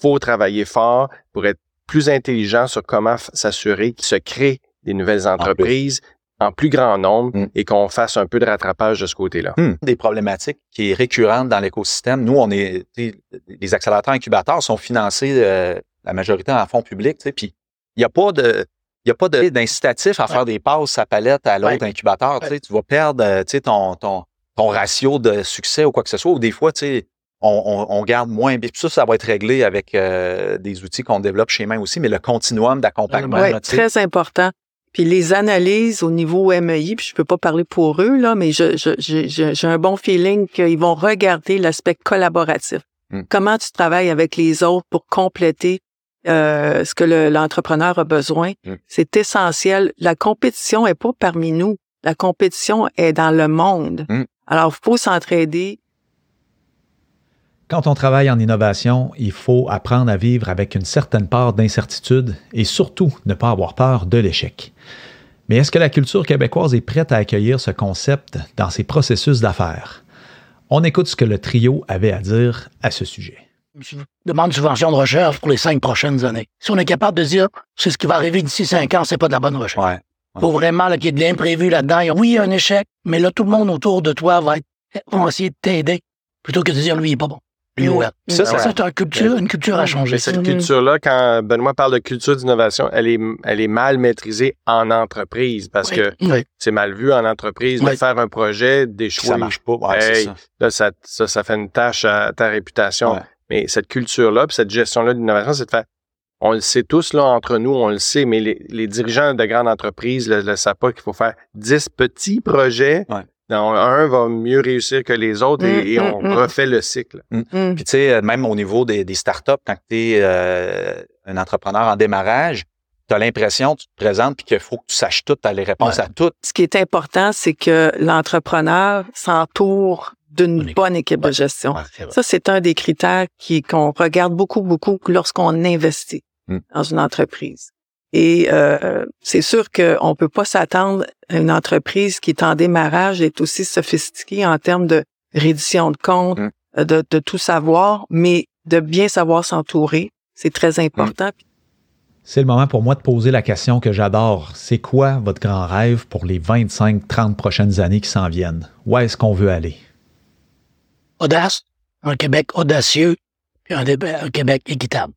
faut 0.00 0.20
travailler 0.20 0.64
fort 0.64 1.08
pour 1.32 1.46
être 1.46 1.58
plus 1.88 2.08
intelligent 2.08 2.68
sur 2.68 2.82
comment 2.84 3.16
s'assurer 3.32 3.92
qu'il 3.92 4.06
se 4.06 4.14
crée 4.14 4.60
des 4.84 4.94
nouvelles 4.94 5.26
entreprises, 5.26 6.00
en 6.40 6.52
plus 6.52 6.70
grand 6.70 6.98
nombre 6.98 7.38
mm. 7.38 7.48
et 7.54 7.64
qu'on 7.64 7.88
fasse 7.88 8.16
un 8.16 8.26
peu 8.26 8.38
de 8.38 8.46
rattrapage 8.46 9.00
de 9.00 9.06
ce 9.06 9.14
côté-là. 9.14 9.54
Mm. 9.56 9.74
Des 9.82 9.96
problématiques 9.96 10.58
qui 10.72 10.90
est 10.90 10.94
récurrente 10.94 11.48
dans 11.48 11.60
l'écosystème. 11.60 12.24
Nous, 12.24 12.36
on 12.36 12.50
est 12.50 12.86
les 12.96 13.74
accélérateurs 13.74 14.14
incubateurs 14.14 14.62
sont 14.62 14.76
financés 14.76 15.34
euh, 15.36 15.78
la 16.04 16.12
majorité 16.12 16.50
en 16.50 16.66
fonds 16.66 16.82
publics, 16.82 17.18
puis 17.36 17.54
il 17.96 18.00
n'y 18.00 18.04
a 18.04 18.08
pas 18.08 18.32
de 18.32 18.64
il 19.04 19.08
n'y 19.08 19.12
a 19.12 19.14
pas 19.14 19.28
d'incitatif 19.30 20.20
à 20.20 20.26
faire 20.26 20.44
des 20.44 20.58
passes 20.58 20.98
à 20.98 21.06
palette 21.06 21.46
à 21.46 21.58
l'autre 21.58 21.84
incubateur. 21.84 22.40
Tu 22.40 22.72
vas 22.72 22.82
perdre 22.82 23.24
euh, 23.24 23.42
ton, 23.64 23.94
ton, 23.94 24.24
ton 24.56 24.68
ratio 24.68 25.18
de 25.18 25.42
succès 25.42 25.86
ou 25.86 25.92
quoi 25.92 26.02
que 26.02 26.10
ce 26.10 26.18
soit. 26.18 26.32
Ou 26.32 26.38
des 26.38 26.50
fois, 26.50 26.70
on, 27.40 27.86
on, 27.88 28.04
garde 28.04 28.28
moins. 28.28 28.58
Puis 28.58 28.70
ça, 28.74 28.90
ça 28.90 29.06
va 29.06 29.14
être 29.14 29.22
réglé 29.22 29.64
avec 29.64 29.94
euh, 29.94 30.58
des 30.58 30.84
outils 30.84 31.02
qu'on 31.02 31.20
développe 31.20 31.48
chez 31.48 31.64
Main 31.64 31.80
aussi, 31.80 31.98
mais 31.98 32.10
le 32.10 32.18
continuum 32.18 32.82
d'accompagnement. 32.82 33.40
Oui, 33.40 33.58
très 33.62 33.96
important. 33.96 34.50
Puis 34.92 35.04
les 35.04 35.32
analyses 35.32 36.02
au 36.02 36.10
niveau 36.10 36.52
MEI, 36.60 36.96
puis 36.96 37.06
je 37.08 37.14
peux 37.14 37.24
pas 37.24 37.38
parler 37.38 37.64
pour 37.64 38.00
eux, 38.02 38.16
là, 38.16 38.34
mais 38.34 38.52
j'ai 38.52 38.76
je, 38.76 39.66
un 39.66 39.78
bon 39.78 39.96
feeling 39.96 40.48
qu'ils 40.48 40.78
vont 40.78 40.94
regarder 40.94 41.58
l'aspect 41.58 41.94
collaboratif. 41.94 42.80
Hmm. 43.10 43.22
Comment 43.28 43.58
tu 43.58 43.70
travailles 43.72 44.10
avec 44.10 44.36
les 44.36 44.62
autres 44.62 44.86
pour 44.90 45.06
compléter 45.06 45.80
euh, 46.28 46.84
ce 46.84 46.94
que 46.94 47.04
l'entrepreneur 47.04 47.98
a 47.98 48.04
besoin? 48.04 48.52
Hmm. 48.64 48.76
C'est 48.86 49.16
essentiel. 49.16 49.92
La 49.98 50.14
compétition 50.14 50.86
est 50.86 50.94
pas 50.94 51.10
parmi 51.18 51.52
nous. 51.52 51.76
La 52.02 52.14
compétition 52.14 52.88
est 52.96 53.12
dans 53.12 53.30
le 53.30 53.48
monde. 53.48 54.06
Hmm. 54.08 54.24
Alors, 54.46 54.74
il 54.74 54.84
faut 54.84 54.96
s'entraider. 54.96 55.79
Quand 57.70 57.86
on 57.86 57.94
travaille 57.94 58.28
en 58.28 58.40
innovation, 58.40 59.12
il 59.16 59.30
faut 59.30 59.68
apprendre 59.70 60.10
à 60.10 60.16
vivre 60.16 60.48
avec 60.48 60.74
une 60.74 60.84
certaine 60.84 61.28
part 61.28 61.52
d'incertitude 61.52 62.34
et 62.52 62.64
surtout 62.64 63.14
ne 63.26 63.34
pas 63.34 63.50
avoir 63.50 63.74
peur 63.74 64.06
de 64.06 64.18
l'échec. 64.18 64.72
Mais 65.48 65.58
est-ce 65.58 65.70
que 65.70 65.78
la 65.78 65.88
culture 65.88 66.26
québécoise 66.26 66.74
est 66.74 66.80
prête 66.80 67.12
à 67.12 67.16
accueillir 67.16 67.60
ce 67.60 67.70
concept 67.70 68.38
dans 68.56 68.70
ses 68.70 68.82
processus 68.82 69.38
d'affaires? 69.38 70.04
On 70.68 70.82
écoute 70.82 71.06
ce 71.06 71.14
que 71.14 71.24
le 71.24 71.38
trio 71.38 71.84
avait 71.86 72.10
à 72.10 72.18
dire 72.18 72.70
à 72.82 72.90
ce 72.90 73.04
sujet. 73.04 73.38
Je 73.78 73.98
demande 74.26 74.52
subvention 74.52 74.90
de 74.90 74.96
recherche 74.96 75.38
pour 75.38 75.48
les 75.48 75.56
cinq 75.56 75.80
prochaines 75.80 76.24
années. 76.24 76.48
Si 76.58 76.72
on 76.72 76.76
est 76.76 76.84
capable 76.84 77.18
de 77.18 77.24
dire 77.24 77.46
c'est 77.76 77.90
ce 77.90 77.98
qui 77.98 78.08
va 78.08 78.16
arriver 78.16 78.42
d'ici 78.42 78.66
cinq 78.66 78.94
ans, 78.94 79.04
c'est 79.04 79.16
pas 79.16 79.28
de 79.28 79.32
la 79.32 79.38
bonne 79.38 79.56
recherche. 79.56 80.00
Il 80.34 80.40
faut 80.40 80.50
vraiment 80.50 80.90
qu'il 80.94 81.04
y 81.04 81.08
ait 81.08 81.12
de 81.12 81.20
l'imprévu 81.20 81.70
là-dedans. 81.70 82.00
Oui, 82.16 82.30
il 82.30 82.34
y 82.34 82.38
a 82.38 82.42
un 82.42 82.50
échec, 82.50 82.84
mais 83.04 83.20
là, 83.20 83.30
tout 83.30 83.44
le 83.44 83.50
monde 83.50 83.70
autour 83.70 84.02
de 84.02 84.12
toi 84.12 84.40
va, 84.40 84.56
être, 84.56 84.66
va 85.12 85.28
essayer 85.28 85.50
de 85.50 85.56
t'aider 85.62 86.00
plutôt 86.42 86.64
que 86.64 86.72
de 86.72 86.80
dire 86.80 86.96
lui, 86.96 87.10
il 87.10 87.12
est 87.12 87.16
pas 87.16 87.28
bon. 87.28 87.38
Ouais. 87.78 88.06
Ça, 88.28 88.44
c'est 88.44 88.80
une 88.80 88.92
culture, 88.92 89.36
une 89.36 89.48
culture 89.48 89.78
à 89.78 89.86
changer. 89.86 90.18
cette 90.18 90.42
culture-là, 90.42 90.98
quand 90.98 91.42
Benoît 91.42 91.74
parle 91.74 91.94
de 91.94 91.98
culture 91.98 92.36
d'innovation, 92.36 92.88
elle 92.92 93.06
est, 93.06 93.18
elle 93.44 93.60
est 93.60 93.68
mal 93.68 93.98
maîtrisée 93.98 94.56
en 94.66 94.90
entreprise 94.90 95.68
parce 95.68 95.90
que 95.90 96.12
c'est 96.58 96.70
mal 96.70 96.94
vu 96.94 97.12
en 97.12 97.24
entreprise 97.24 97.80
de 97.80 97.90
faire 97.90 98.18
un 98.18 98.28
projet, 98.28 98.86
d'échouer. 98.86 99.28
Ça 99.28 99.36
marche 99.36 99.60
pas. 99.60 99.78
ça. 100.00 100.34
Là, 100.60 100.70
ça, 100.70 100.90
ça, 101.02 101.44
fait 101.44 101.54
une 101.54 101.70
tâche 101.70 102.04
à 102.04 102.32
ta 102.32 102.48
réputation. 102.48 103.16
Mais 103.48 103.66
cette 103.66 103.88
culture-là, 103.88 104.46
puis 104.46 104.54
cette 104.54 104.70
gestion-là 104.70 105.14
d'innovation, 105.14 105.54
c'est 105.54 105.64
de 105.64 105.70
faire 105.70 105.84
on 106.40 106.52
le 106.52 106.60
sait 106.60 106.82
tous, 106.82 107.12
là, 107.12 107.22
entre 107.24 107.58
nous, 107.58 107.74
on 107.74 107.90
le 107.90 107.98
sait, 107.98 108.24
mais 108.24 108.40
les, 108.40 108.86
dirigeants 108.86 109.34
de 109.34 109.44
grandes 109.44 109.68
entreprises 109.68 110.28
ne 110.28 110.40
le, 110.40 110.56
savent 110.56 110.76
pas 110.76 110.90
qu'il 110.92 111.02
faut 111.02 111.12
faire 111.12 111.34
10 111.54 111.90
petits 111.90 112.40
projets. 112.40 113.06
Un 113.56 114.06
va 114.06 114.28
mieux 114.28 114.60
réussir 114.60 115.04
que 115.04 115.12
les 115.12 115.42
autres 115.42 115.64
et, 115.64 115.98
mm, 115.98 116.02
on 116.14 116.22
mm, 116.22 116.28
mm. 116.28 116.32
refait 116.32 116.66
le 116.66 116.80
cycle. 116.80 117.22
Puis 117.30 117.44
tu 117.76 117.84
sais, 117.86 118.22
même 118.22 118.46
au 118.46 118.54
niveau 118.54 118.84
des, 118.84 119.14
startups, 119.14 119.62
quand 119.66 119.76
tu 119.88 119.96
es 119.96 120.20
euh, 120.22 121.02
un 121.26 121.36
entrepreneur 121.36 121.82
en 121.82 121.96
démarrage, 121.96 122.64
tu 123.08 123.14
as 123.14 123.18
l'impression, 123.18 123.74
tu 123.74 123.86
te 123.86 123.96
présentes, 123.96 124.36
puis 124.36 124.44
qu'il 124.44 124.60
faut 124.60 124.76
que 124.76 124.86
tu 124.86 124.94
saches 124.94 125.24
tout, 125.24 125.36
tu 125.36 125.48
as 125.48 125.52
les 125.52 125.64
réponses 125.64 125.98
à 125.98 126.08
tout. 126.08 126.30
Ce 126.44 126.52
qui 126.52 126.62
est 126.62 126.76
important, 126.76 127.32
c'est 127.32 127.54
que 127.54 127.92
l'entrepreneur 127.98 129.04
s'entoure 129.14 130.14
d'une 130.30 130.72
bonne 130.74 130.94
équipe 130.94 131.20
de 131.20 131.32
gestion. 131.32 131.74
Ça, 132.10 132.22
c'est 132.22 132.48
un 132.48 132.60
des 132.60 132.74
critères 132.74 133.26
qui 133.36 133.62
qu'on 133.62 133.90
regarde 133.90 134.32
beaucoup, 134.32 134.62
beaucoup 134.62 134.98
lorsqu'on 135.08 135.64
investit. 135.64 136.22
Mm. 136.50 136.58
dans 136.74 136.82
une 136.82 136.98
entreprise. 136.98 137.70
Et 138.12 138.48
euh, 138.52 139.06
c'est 139.20 139.42
sûr 139.42 139.70
qu'on 139.70 140.14
peut 140.16 140.28
pas 140.28 140.44
s'attendre 140.44 141.04
à 141.28 141.36
une 141.36 141.50
entreprise 141.50 142.18
qui 142.18 142.30
est 142.30 142.42
en 142.42 142.54
démarrage 142.54 143.20
est 143.20 143.40
aussi 143.40 143.64
sophistiquée 143.64 144.44
en 144.44 144.58
termes 144.58 144.86
de 144.86 145.04
reddition 145.34 145.92
de 145.92 145.96
comptes, 145.96 146.40
euh, 146.76 146.84
de, 146.84 147.18
tout 147.18 147.38
savoir, 147.38 148.06
mais 148.10 148.46
de 148.66 148.80
bien 148.80 149.08
savoir 149.08 149.44
s'entourer, 149.44 150.10
c'est 150.34 150.52
très 150.52 150.80
important. 150.80 151.28
Mm. 151.28 151.44
C'est 152.22 152.40
le 152.40 152.46
moment 152.46 152.66
pour 152.66 152.82
moi 152.82 152.94
de 152.94 153.00
poser 153.00 153.30
la 153.30 153.42
question 153.42 153.80
que 153.80 153.92
j'adore. 153.92 154.52
C'est 154.54 154.78
quoi 154.78 155.18
votre 155.18 155.40
grand 155.40 155.66
rêve 155.66 156.06
pour 156.06 156.26
les 156.26 156.38
25-30 156.38 157.34
prochaines 157.34 157.80
années 157.80 158.00
qui 158.00 158.10
s'en 158.10 158.28
viennent? 158.28 158.68
Où 158.86 158.98
est-ce 158.98 159.16
qu'on 159.16 159.32
veut 159.32 159.50
aller? 159.50 159.76
Audace, 161.18 161.62
un 162.02 162.16
Québec 162.16 162.56
audacieux, 162.56 163.16
puis 163.64 163.74
un 163.74 163.84
Québec 164.30 164.62
équitable. 164.66 165.12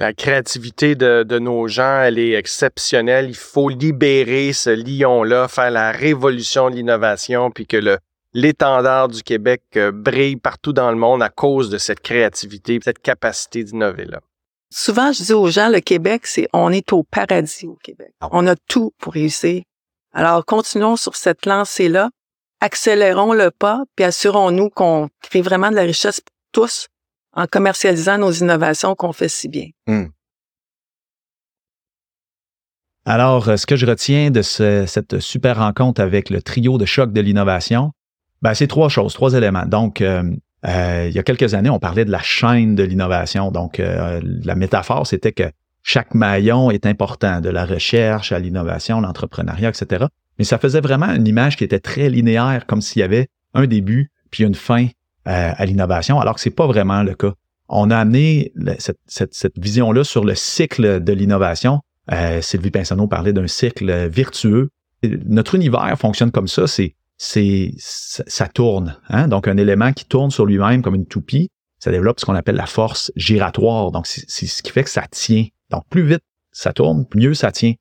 La 0.00 0.14
créativité 0.14 0.94
de, 0.94 1.38
nos 1.38 1.68
gens, 1.68 2.00
elle 2.00 2.18
est 2.18 2.32
exceptionnelle. 2.32 3.28
Il 3.28 3.36
faut 3.36 3.68
libérer 3.68 4.54
ce 4.54 4.70
lion-là, 4.70 5.46
faire 5.46 5.70
la 5.70 5.92
révolution 5.92 6.70
de 6.70 6.76
l'innovation, 6.76 7.50
puis 7.50 7.66
que 7.66 7.76
le, 7.76 7.98
l'étendard 8.32 9.08
du 9.08 9.22
Québec 9.22 9.60
euh, 9.76 9.92
brille 9.92 10.36
partout 10.36 10.72
dans 10.72 10.90
le 10.90 10.96
monde 10.96 11.22
à 11.22 11.28
cause 11.28 11.68
de 11.68 11.76
cette 11.76 12.00
créativité, 12.00 12.80
cette 12.82 13.00
capacité 13.00 13.62
d'innover-là. 13.62 14.20
Souvent, 14.72 15.12
je 15.12 15.22
dis 15.22 15.32
aux 15.34 15.50
gens, 15.50 15.68
le 15.68 15.80
Québec, 15.80 16.22
c'est 16.24 16.48
on 16.54 16.72
est 16.72 16.94
au 16.94 17.02
paradis 17.02 17.66
au 17.66 17.76
Québec. 17.82 18.14
Ah 18.22 18.28
on 18.32 18.46
a 18.46 18.56
tout 18.56 18.94
pour 18.96 19.12
réussir. 19.12 19.62
Alors, 20.14 20.46
continuons 20.46 20.96
sur 20.96 21.14
cette 21.14 21.44
lancée-là, 21.44 22.08
accélérons 22.62 23.34
le 23.34 23.50
pas, 23.50 23.82
puis 23.96 24.06
assurons-nous 24.06 24.70
qu'on 24.70 25.10
crée 25.20 25.42
vraiment 25.42 25.70
de 25.70 25.76
la 25.76 25.82
richesse 25.82 26.22
pour 26.22 26.34
tous 26.52 26.88
en 27.32 27.46
commercialisant 27.46 28.18
nos 28.18 28.32
innovations 28.32 28.94
qu'on 28.94 29.12
fait 29.12 29.28
si 29.28 29.48
bien. 29.48 29.68
Hmm. 29.86 30.06
Alors, 33.04 33.48
euh, 33.48 33.56
ce 33.56 33.66
que 33.66 33.76
je 33.76 33.86
retiens 33.86 34.30
de 34.30 34.42
cette 34.42 35.20
super 35.20 35.58
rencontre 35.58 36.00
avec 36.00 36.30
le 36.30 36.42
trio 36.42 36.78
de 36.78 36.84
choc 36.84 37.12
de 37.12 37.20
l'innovation, 37.20 37.92
ben, 38.42 38.54
c'est 38.54 38.66
trois 38.66 38.88
choses, 38.88 39.14
trois 39.14 39.34
éléments. 39.34 39.66
Donc, 39.66 40.00
euh, 40.00 40.22
euh, 40.66 41.06
il 41.08 41.14
y 41.14 41.18
a 41.18 41.22
quelques 41.22 41.54
années, 41.54 41.70
on 41.70 41.78
parlait 41.78 42.04
de 42.04 42.10
la 42.10 42.20
chaîne 42.22 42.74
de 42.74 42.82
l'innovation. 42.82 43.50
Donc, 43.50 43.78
la 43.80 44.54
métaphore, 44.54 45.06
c'était 45.06 45.32
que 45.32 45.50
chaque 45.82 46.14
maillon 46.14 46.70
est 46.70 46.84
important, 46.84 47.40
de 47.40 47.48
la 47.48 47.64
recherche 47.64 48.32
à 48.32 48.38
l'innovation, 48.38 49.00
l'entrepreneuriat, 49.00 49.70
etc. 49.70 50.04
Mais 50.38 50.44
ça 50.44 50.58
faisait 50.58 50.82
vraiment 50.82 51.08
une 51.14 51.26
image 51.26 51.56
qui 51.56 51.64
était 51.64 51.80
très 51.80 52.10
linéaire, 52.10 52.66
comme 52.66 52.82
s'il 52.82 53.00
y 53.00 53.02
avait 53.02 53.28
un 53.54 53.66
début 53.66 54.10
puis 54.30 54.44
une 54.44 54.54
fin 54.54 54.86
euh, 55.30 55.52
à 55.56 55.64
l'innovation, 55.64 56.18
alors 56.20 56.34
que 56.34 56.40
c'est 56.40 56.50
pas 56.50 56.66
vraiment 56.66 57.02
le 57.02 57.14
cas. 57.14 57.32
On 57.68 57.90
a 57.90 57.96
amené 57.96 58.52
cette, 59.06 59.58
vision-là 59.58 60.02
sur 60.02 60.24
le 60.24 60.34
cycle 60.34 61.00
de 61.02 61.12
l'innovation. 61.12 61.78
Euh, 62.10 62.42
Sylvie 62.42 62.72
Pinsonneau 62.72 63.06
parlait 63.06 63.32
d'un 63.32 63.46
cycle 63.46 64.08
virtueux. 64.08 64.70
Notre 65.04 65.54
univers 65.54 65.96
fonctionne 65.96 66.32
comme 66.32 66.48
ça, 66.48 66.66
c'est 66.66 66.96
c'est 67.16 67.74
ça 67.78 68.48
tourne. 68.48 68.98
Hein? 69.08 69.28
Donc 69.28 69.46
un 69.46 69.56
élément 69.56 69.92
qui 69.92 70.04
tourne 70.04 70.30
sur 70.30 70.46
lui-même 70.46 70.82
comme 70.82 70.96
une 70.96 71.06
toupie, 71.06 71.50
ça 71.78 71.92
développe 71.92 72.18
ce 72.18 72.26
qu'on 72.26 72.34
appelle 72.34 72.56
la 72.56 72.66
force 72.66 73.12
giratoire. 73.14 73.92
Donc 73.92 74.06
c'est 74.08 74.46
ce 74.46 74.62
qui 74.62 74.72
fait 74.72 74.82
que 74.82 74.90
ça 74.90 75.04
tient. 75.08 75.46
Donc 75.70 75.84
plus 75.88 76.02
vite 76.02 76.22
ça 76.52 76.72
tourne, 76.72 77.06
mieux 77.14 77.34
ça 77.34 77.52
tient. 77.52 77.74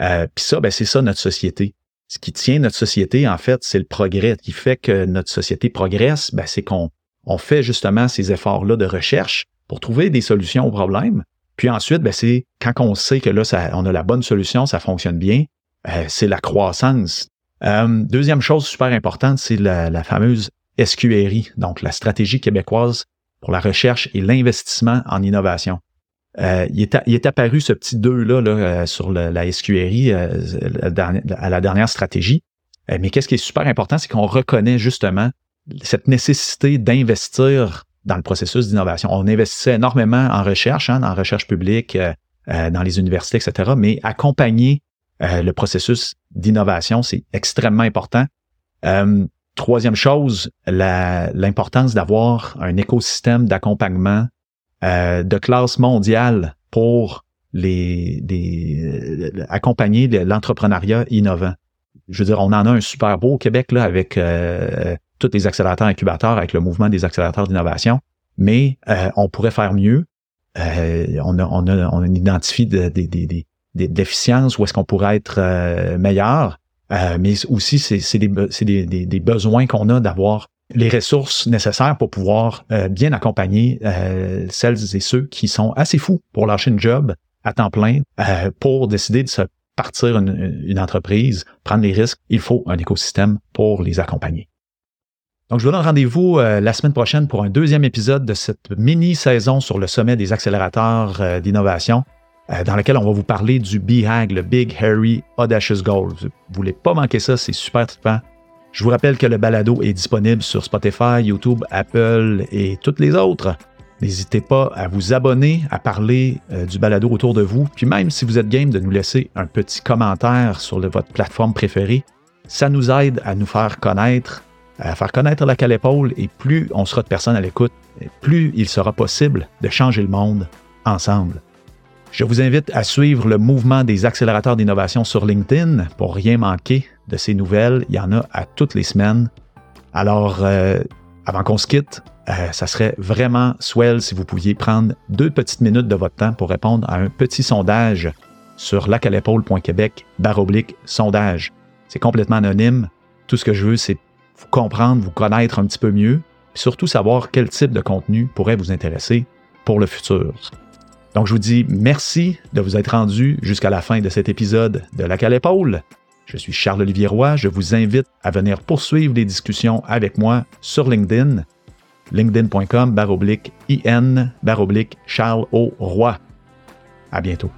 Euh, 0.00 0.26
Puis 0.34 0.44
ça, 0.44 0.60
ben, 0.60 0.70
c'est 0.70 0.84
ça 0.84 1.02
notre 1.02 1.20
société 1.20 1.74
ce 2.08 2.18
qui 2.18 2.32
tient 2.32 2.58
notre 2.58 2.76
société, 2.76 3.26
en 3.26 3.38
fait, 3.38 3.62
c'est 3.62 3.78
le 3.78 3.84
progrès. 3.84 4.36
Ce 4.38 4.42
qui 4.42 4.52
fait 4.52 4.76
que 4.76 5.04
notre 5.04 5.30
société 5.30 5.70
progresse, 5.70 6.34
ben, 6.34 6.46
c'est 6.46 6.62
qu'on 6.62 6.90
on 7.24 7.38
fait 7.38 7.62
justement 7.62 8.08
ces 8.08 8.32
efforts-là 8.32 8.76
de 8.76 8.84
recherche 8.84 9.46
pour 9.68 9.80
trouver 9.80 10.10
des 10.10 10.20
solutions 10.20 10.66
aux 10.66 10.70
problèmes. 10.70 11.24
Puis 11.56 11.70
ensuite, 11.70 12.02
ben, 12.02 12.12
c'est 12.12 12.44
quand 12.60 12.72
on 12.80 12.94
sait 12.94 13.20
que 13.20 13.30
là, 13.30 13.42
on 13.72 13.86
a 13.86 13.92
la 13.92 14.02
bonne 14.02 14.22
solution, 14.22 14.66
ça 14.66 14.80
fonctionne 14.80 15.18
bien, 15.18 15.44
euh, 15.88 16.04
c'est 16.08 16.26
la 16.26 16.40
croissance. 16.40 17.28
Euh, 17.62 17.86
deuxième 17.88 18.40
chose 18.40 18.66
super 18.66 18.88
importante, 18.88 19.38
c'est 19.38 19.56
la, 19.56 19.88
la, 19.90 20.04
fameuse 20.04 20.50
SQRI, 20.82 21.50
donc 21.56 21.82
la 21.82 21.92
stratégie 21.92 22.40
québécoise 22.40 23.04
pour 23.40 23.52
la 23.52 23.60
recherche 23.60 24.08
et 24.12 24.20
l'investissement 24.20 25.02
en 25.06 25.22
innovation. 25.22 25.78
Euh, 26.40 26.66
il, 26.72 26.82
est, 26.82 27.26
apparu 27.26 27.60
ce 27.60 27.72
petit 27.72 27.96
2-là 27.96 28.40
là, 28.40 28.50
euh, 28.50 28.86
sur 28.86 29.12
la 29.12 29.52
SQRI 29.52 30.12
euh, 30.12 30.40
à 31.36 31.48
la 31.50 31.60
dernière 31.60 31.88
stratégie. 31.88 32.42
mais 32.88 33.10
qu'est-ce 33.10 33.28
qui 33.28 33.34
est 33.34 33.38
super 33.38 33.66
important, 33.66 33.98
c'est 33.98 34.08
qu'on 34.08 34.26
reconnaît 34.26 34.78
justement 34.78 35.30
cette 35.82 36.08
nécessité 36.08 36.78
d'investir 36.78 37.84
dans 38.04 38.16
le 38.16 38.22
processus 38.22 38.68
d'innovation. 38.68 39.08
On 39.12 39.26
investissait 39.26 39.74
énormément 39.74 40.28
en 40.30 40.42
recherche, 40.42 40.90
hein, 40.90 41.02
en 41.02 41.14
recherche 41.14 41.46
publique, 41.46 41.96
dans 42.46 42.82
les 42.82 42.98
universités, 42.98 43.38
etc., 43.38 43.72
mais 43.74 43.98
accompagner 44.02 44.82
le 45.20 45.52
processus 45.52 46.14
d'innovation, 46.32 47.02
c'est 47.02 47.24
extrêmement 47.32 47.84
important. 47.84 48.26
troisième 49.54 49.94
chose, 49.94 50.50
l'importance 50.66 51.94
d'avoir 51.94 52.58
un 52.60 52.76
écosystème 52.76 53.46
d'accompagnement 53.46 54.26
euh, 54.82 55.22
de 55.22 55.38
classe 55.38 55.78
mondiale 55.78 56.56
pour 56.70 57.24
les, 57.54 58.20
euh, 58.30 59.30
accompagner 59.48 60.08
l'entrepreneuriat 60.08 61.04
innovant. 61.08 61.54
je 62.08 62.18
veux 62.18 62.24
dire, 62.26 62.40
on 62.40 62.46
en 62.46 62.66
a 62.66 62.70
un 62.70 62.80
super 62.80 63.16
beau 63.16 63.34
au 63.34 63.38
Québec 63.38 63.72
là, 63.72 63.84
avec 63.84 64.18
euh, 64.18 64.96
tous 65.18 65.30
les 65.32 65.46
accélérateurs 65.46 65.86
incubateurs, 65.86 66.36
avec 66.36 66.52
le 66.52 66.60
mouvement 66.60 66.88
des 66.88 67.04
accélérateurs 67.04 67.46
d'innovation, 67.46 68.00
mais 68.36 68.78
euh, 68.88 69.10
on 69.16 69.28
pourrait 69.28 69.52
faire 69.52 69.72
mieux. 69.72 70.04
Euh, 70.58 71.06
on, 71.24 71.38
a, 71.38 71.46
on, 71.46 71.66
a, 71.68 71.88
on 71.92 72.04
identifie 72.04 72.66
des, 72.66 72.90
déficiences 73.74 74.58
où 74.58 74.64
est-ce 74.64 74.72
qu'on 74.72 74.84
pourrait 74.84 75.16
être 75.16 75.96
meilleur, 75.96 76.60
mais 76.90 77.34
aussi 77.46 77.78
c'est 77.78 78.18
des, 78.18 79.20
besoins 79.20 79.66
qu'on 79.66 79.88
a 79.88 80.00
d'avoir 80.00 80.48
les 80.70 80.88
ressources 80.88 81.46
nécessaires 81.46 81.96
pour 81.98 82.10
pouvoir 82.10 82.64
bien 82.90 83.12
accompagner 83.12 83.78
celles 84.48 84.96
et 84.96 85.00
ceux 85.00 85.26
qui 85.26 85.46
sont 85.46 85.72
assez 85.72 85.98
fous 85.98 86.22
pour 86.32 86.46
lâcher 86.46 86.70
une 86.70 86.80
job 86.80 87.14
à 87.44 87.52
temps 87.52 87.70
plein 87.70 88.00
pour 88.60 88.88
décider 88.88 89.22
de 89.22 89.28
se 89.28 89.42
partir 89.76 90.18
une, 90.18 90.78
entreprise, 90.78 91.44
prendre 91.64 91.82
les 91.82 91.92
risques, 91.92 92.18
il 92.28 92.40
faut 92.40 92.62
un 92.66 92.76
écosystème 92.76 93.38
pour 93.52 93.82
les 93.82 94.00
accompagner. 94.00 94.48
Donc, 95.50 95.60
je 95.60 95.66
vous 95.66 95.72
donne 95.72 95.84
rendez-vous 95.84 96.38
euh, 96.38 96.60
la 96.60 96.72
semaine 96.72 96.92
prochaine 96.92 97.28
pour 97.28 97.42
un 97.42 97.50
deuxième 97.50 97.84
épisode 97.84 98.24
de 98.24 98.34
cette 98.34 98.70
mini-saison 98.78 99.60
sur 99.60 99.78
le 99.78 99.86
sommet 99.86 100.16
des 100.16 100.32
accélérateurs 100.32 101.20
euh, 101.20 101.40
d'innovation, 101.40 102.04
euh, 102.50 102.64
dans 102.64 102.76
lequel 102.76 102.96
on 102.96 103.04
va 103.04 103.12
vous 103.12 103.24
parler 103.24 103.58
du 103.58 103.78
BHAG, 103.78 104.32
le 104.32 104.42
Big 104.42 104.74
Harry 104.80 105.22
Audacious 105.36 105.82
Goal. 105.82 106.14
Vous 106.18 106.26
ne 106.26 106.54
voulez 106.54 106.72
pas 106.72 106.94
manquer 106.94 107.20
ça, 107.20 107.36
c'est 107.36 107.52
super 107.52 107.86
trippant. 107.86 108.20
Je 108.74 108.82
vous 108.82 108.90
rappelle 108.90 109.16
que 109.16 109.26
le 109.26 109.38
balado 109.38 109.82
est 109.82 109.92
disponible 109.92 110.42
sur 110.42 110.64
Spotify, 110.64 111.22
YouTube, 111.22 111.62
Apple 111.70 112.44
et 112.50 112.76
toutes 112.82 112.98
les 112.98 113.14
autres. 113.14 113.56
N'hésitez 114.00 114.40
pas 114.40 114.64
à 114.74 114.88
vous 114.88 115.12
abonner, 115.12 115.62
à 115.70 115.78
parler 115.78 116.40
euh, 116.50 116.66
du 116.66 116.80
balado 116.80 117.08
autour 117.08 117.34
de 117.34 117.42
vous, 117.42 117.68
puis 117.76 117.86
même 117.86 118.10
si 118.10 118.24
vous 118.24 118.36
êtes 118.36 118.48
game 118.48 118.70
de 118.70 118.80
nous 118.80 118.90
laisser 118.90 119.30
un 119.36 119.46
petit 119.46 119.80
commentaire 119.80 120.60
sur 120.60 120.80
votre 120.80 121.06
plateforme 121.12 121.54
préférée, 121.54 122.02
ça 122.48 122.68
nous 122.68 122.90
aide 122.90 123.22
à 123.24 123.36
nous 123.36 123.46
faire 123.46 123.78
connaître, 123.78 124.42
à 124.80 124.96
faire 124.96 125.12
connaître 125.12 125.46
la 125.46 125.54
Calépaule, 125.54 126.12
et 126.16 126.26
plus 126.26 126.68
on 126.74 126.84
sera 126.84 127.02
de 127.02 127.08
personnes 127.08 127.36
à 127.36 127.40
l'écoute, 127.40 127.72
plus 128.20 128.52
il 128.56 128.68
sera 128.68 128.92
possible 128.92 129.46
de 129.62 129.68
changer 129.68 130.02
le 130.02 130.08
monde 130.08 130.48
ensemble. 130.84 131.40
Je 132.14 132.22
vous 132.22 132.40
invite 132.40 132.70
à 132.72 132.84
suivre 132.84 133.26
le 133.26 133.38
mouvement 133.38 133.82
des 133.82 134.06
accélérateurs 134.06 134.54
d'innovation 134.54 135.02
sur 135.02 135.26
LinkedIn 135.26 135.86
pour 135.98 136.14
rien 136.14 136.38
manquer 136.38 136.86
de 137.08 137.16
ces 137.16 137.34
nouvelles. 137.34 137.84
Il 137.88 137.96
y 137.96 137.98
en 137.98 138.12
a 138.12 138.24
à 138.30 138.44
toutes 138.44 138.74
les 138.74 138.84
semaines. 138.84 139.28
Alors, 139.92 140.44
euh, 140.44 140.78
avant 141.26 141.42
qu'on 141.42 141.58
se 141.58 141.66
quitte, 141.66 142.04
euh, 142.28 142.52
ça 142.52 142.68
serait 142.68 142.94
vraiment 142.98 143.54
swell 143.58 144.00
si 144.00 144.14
vous 144.14 144.24
pouviez 144.24 144.54
prendre 144.54 144.94
deux 145.08 145.28
petites 145.28 145.60
minutes 145.60 145.88
de 145.88 145.96
votre 145.96 146.14
temps 146.14 146.32
pour 146.34 146.50
répondre 146.50 146.88
à 146.88 146.98
un 146.98 147.08
petit 147.08 147.42
sondage 147.42 148.12
sur 148.56 148.86
lacalepaule.québec 148.86 150.06
baroblique 150.20 150.76
sondage. 150.84 151.52
C'est 151.88 151.98
complètement 151.98 152.36
anonyme. 152.36 152.90
Tout 153.26 153.36
ce 153.36 153.44
que 153.44 153.54
je 153.54 153.66
veux, 153.66 153.76
c'est 153.76 153.98
vous 154.38 154.46
comprendre, 154.52 155.02
vous 155.02 155.10
connaître 155.10 155.58
un 155.58 155.66
petit 155.66 155.80
peu 155.80 155.90
mieux, 155.90 156.20
et 156.54 156.58
surtout 156.58 156.86
savoir 156.86 157.32
quel 157.32 157.48
type 157.48 157.72
de 157.72 157.80
contenu 157.80 158.26
pourrait 158.32 158.54
vous 158.54 158.70
intéresser 158.70 159.26
pour 159.64 159.80
le 159.80 159.86
futur. 159.86 160.32
Donc, 161.14 161.28
je 161.28 161.32
vous 161.32 161.38
dis 161.38 161.64
merci 161.68 162.38
de 162.52 162.60
vous 162.60 162.76
être 162.76 162.90
rendu 162.90 163.38
jusqu'à 163.42 163.70
la 163.70 163.80
fin 163.80 164.00
de 164.00 164.08
cet 164.08 164.28
épisode 164.28 164.84
de 164.96 165.04
La 165.04 165.16
Calépaule. 165.16 165.82
Je 166.26 166.36
suis 166.36 166.52
Charles-Olivier 166.52 167.06
Roy. 167.06 167.36
Je 167.36 167.48
vous 167.48 167.74
invite 167.74 168.06
à 168.22 168.30
venir 168.30 168.60
poursuivre 168.60 169.14
les 169.14 169.24
discussions 169.24 169.82
avec 169.86 170.18
moi 170.18 170.44
sur 170.60 170.88
LinkedIn 170.88 171.44
linkedin.com 172.12 172.92
baroblique 172.92 173.52
IN 173.68 174.30
baroblique 174.42 174.98
Charles 175.06 175.46
O. 175.52 175.72
Roy. 175.78 176.18
À 177.12 177.20
bientôt. 177.20 177.50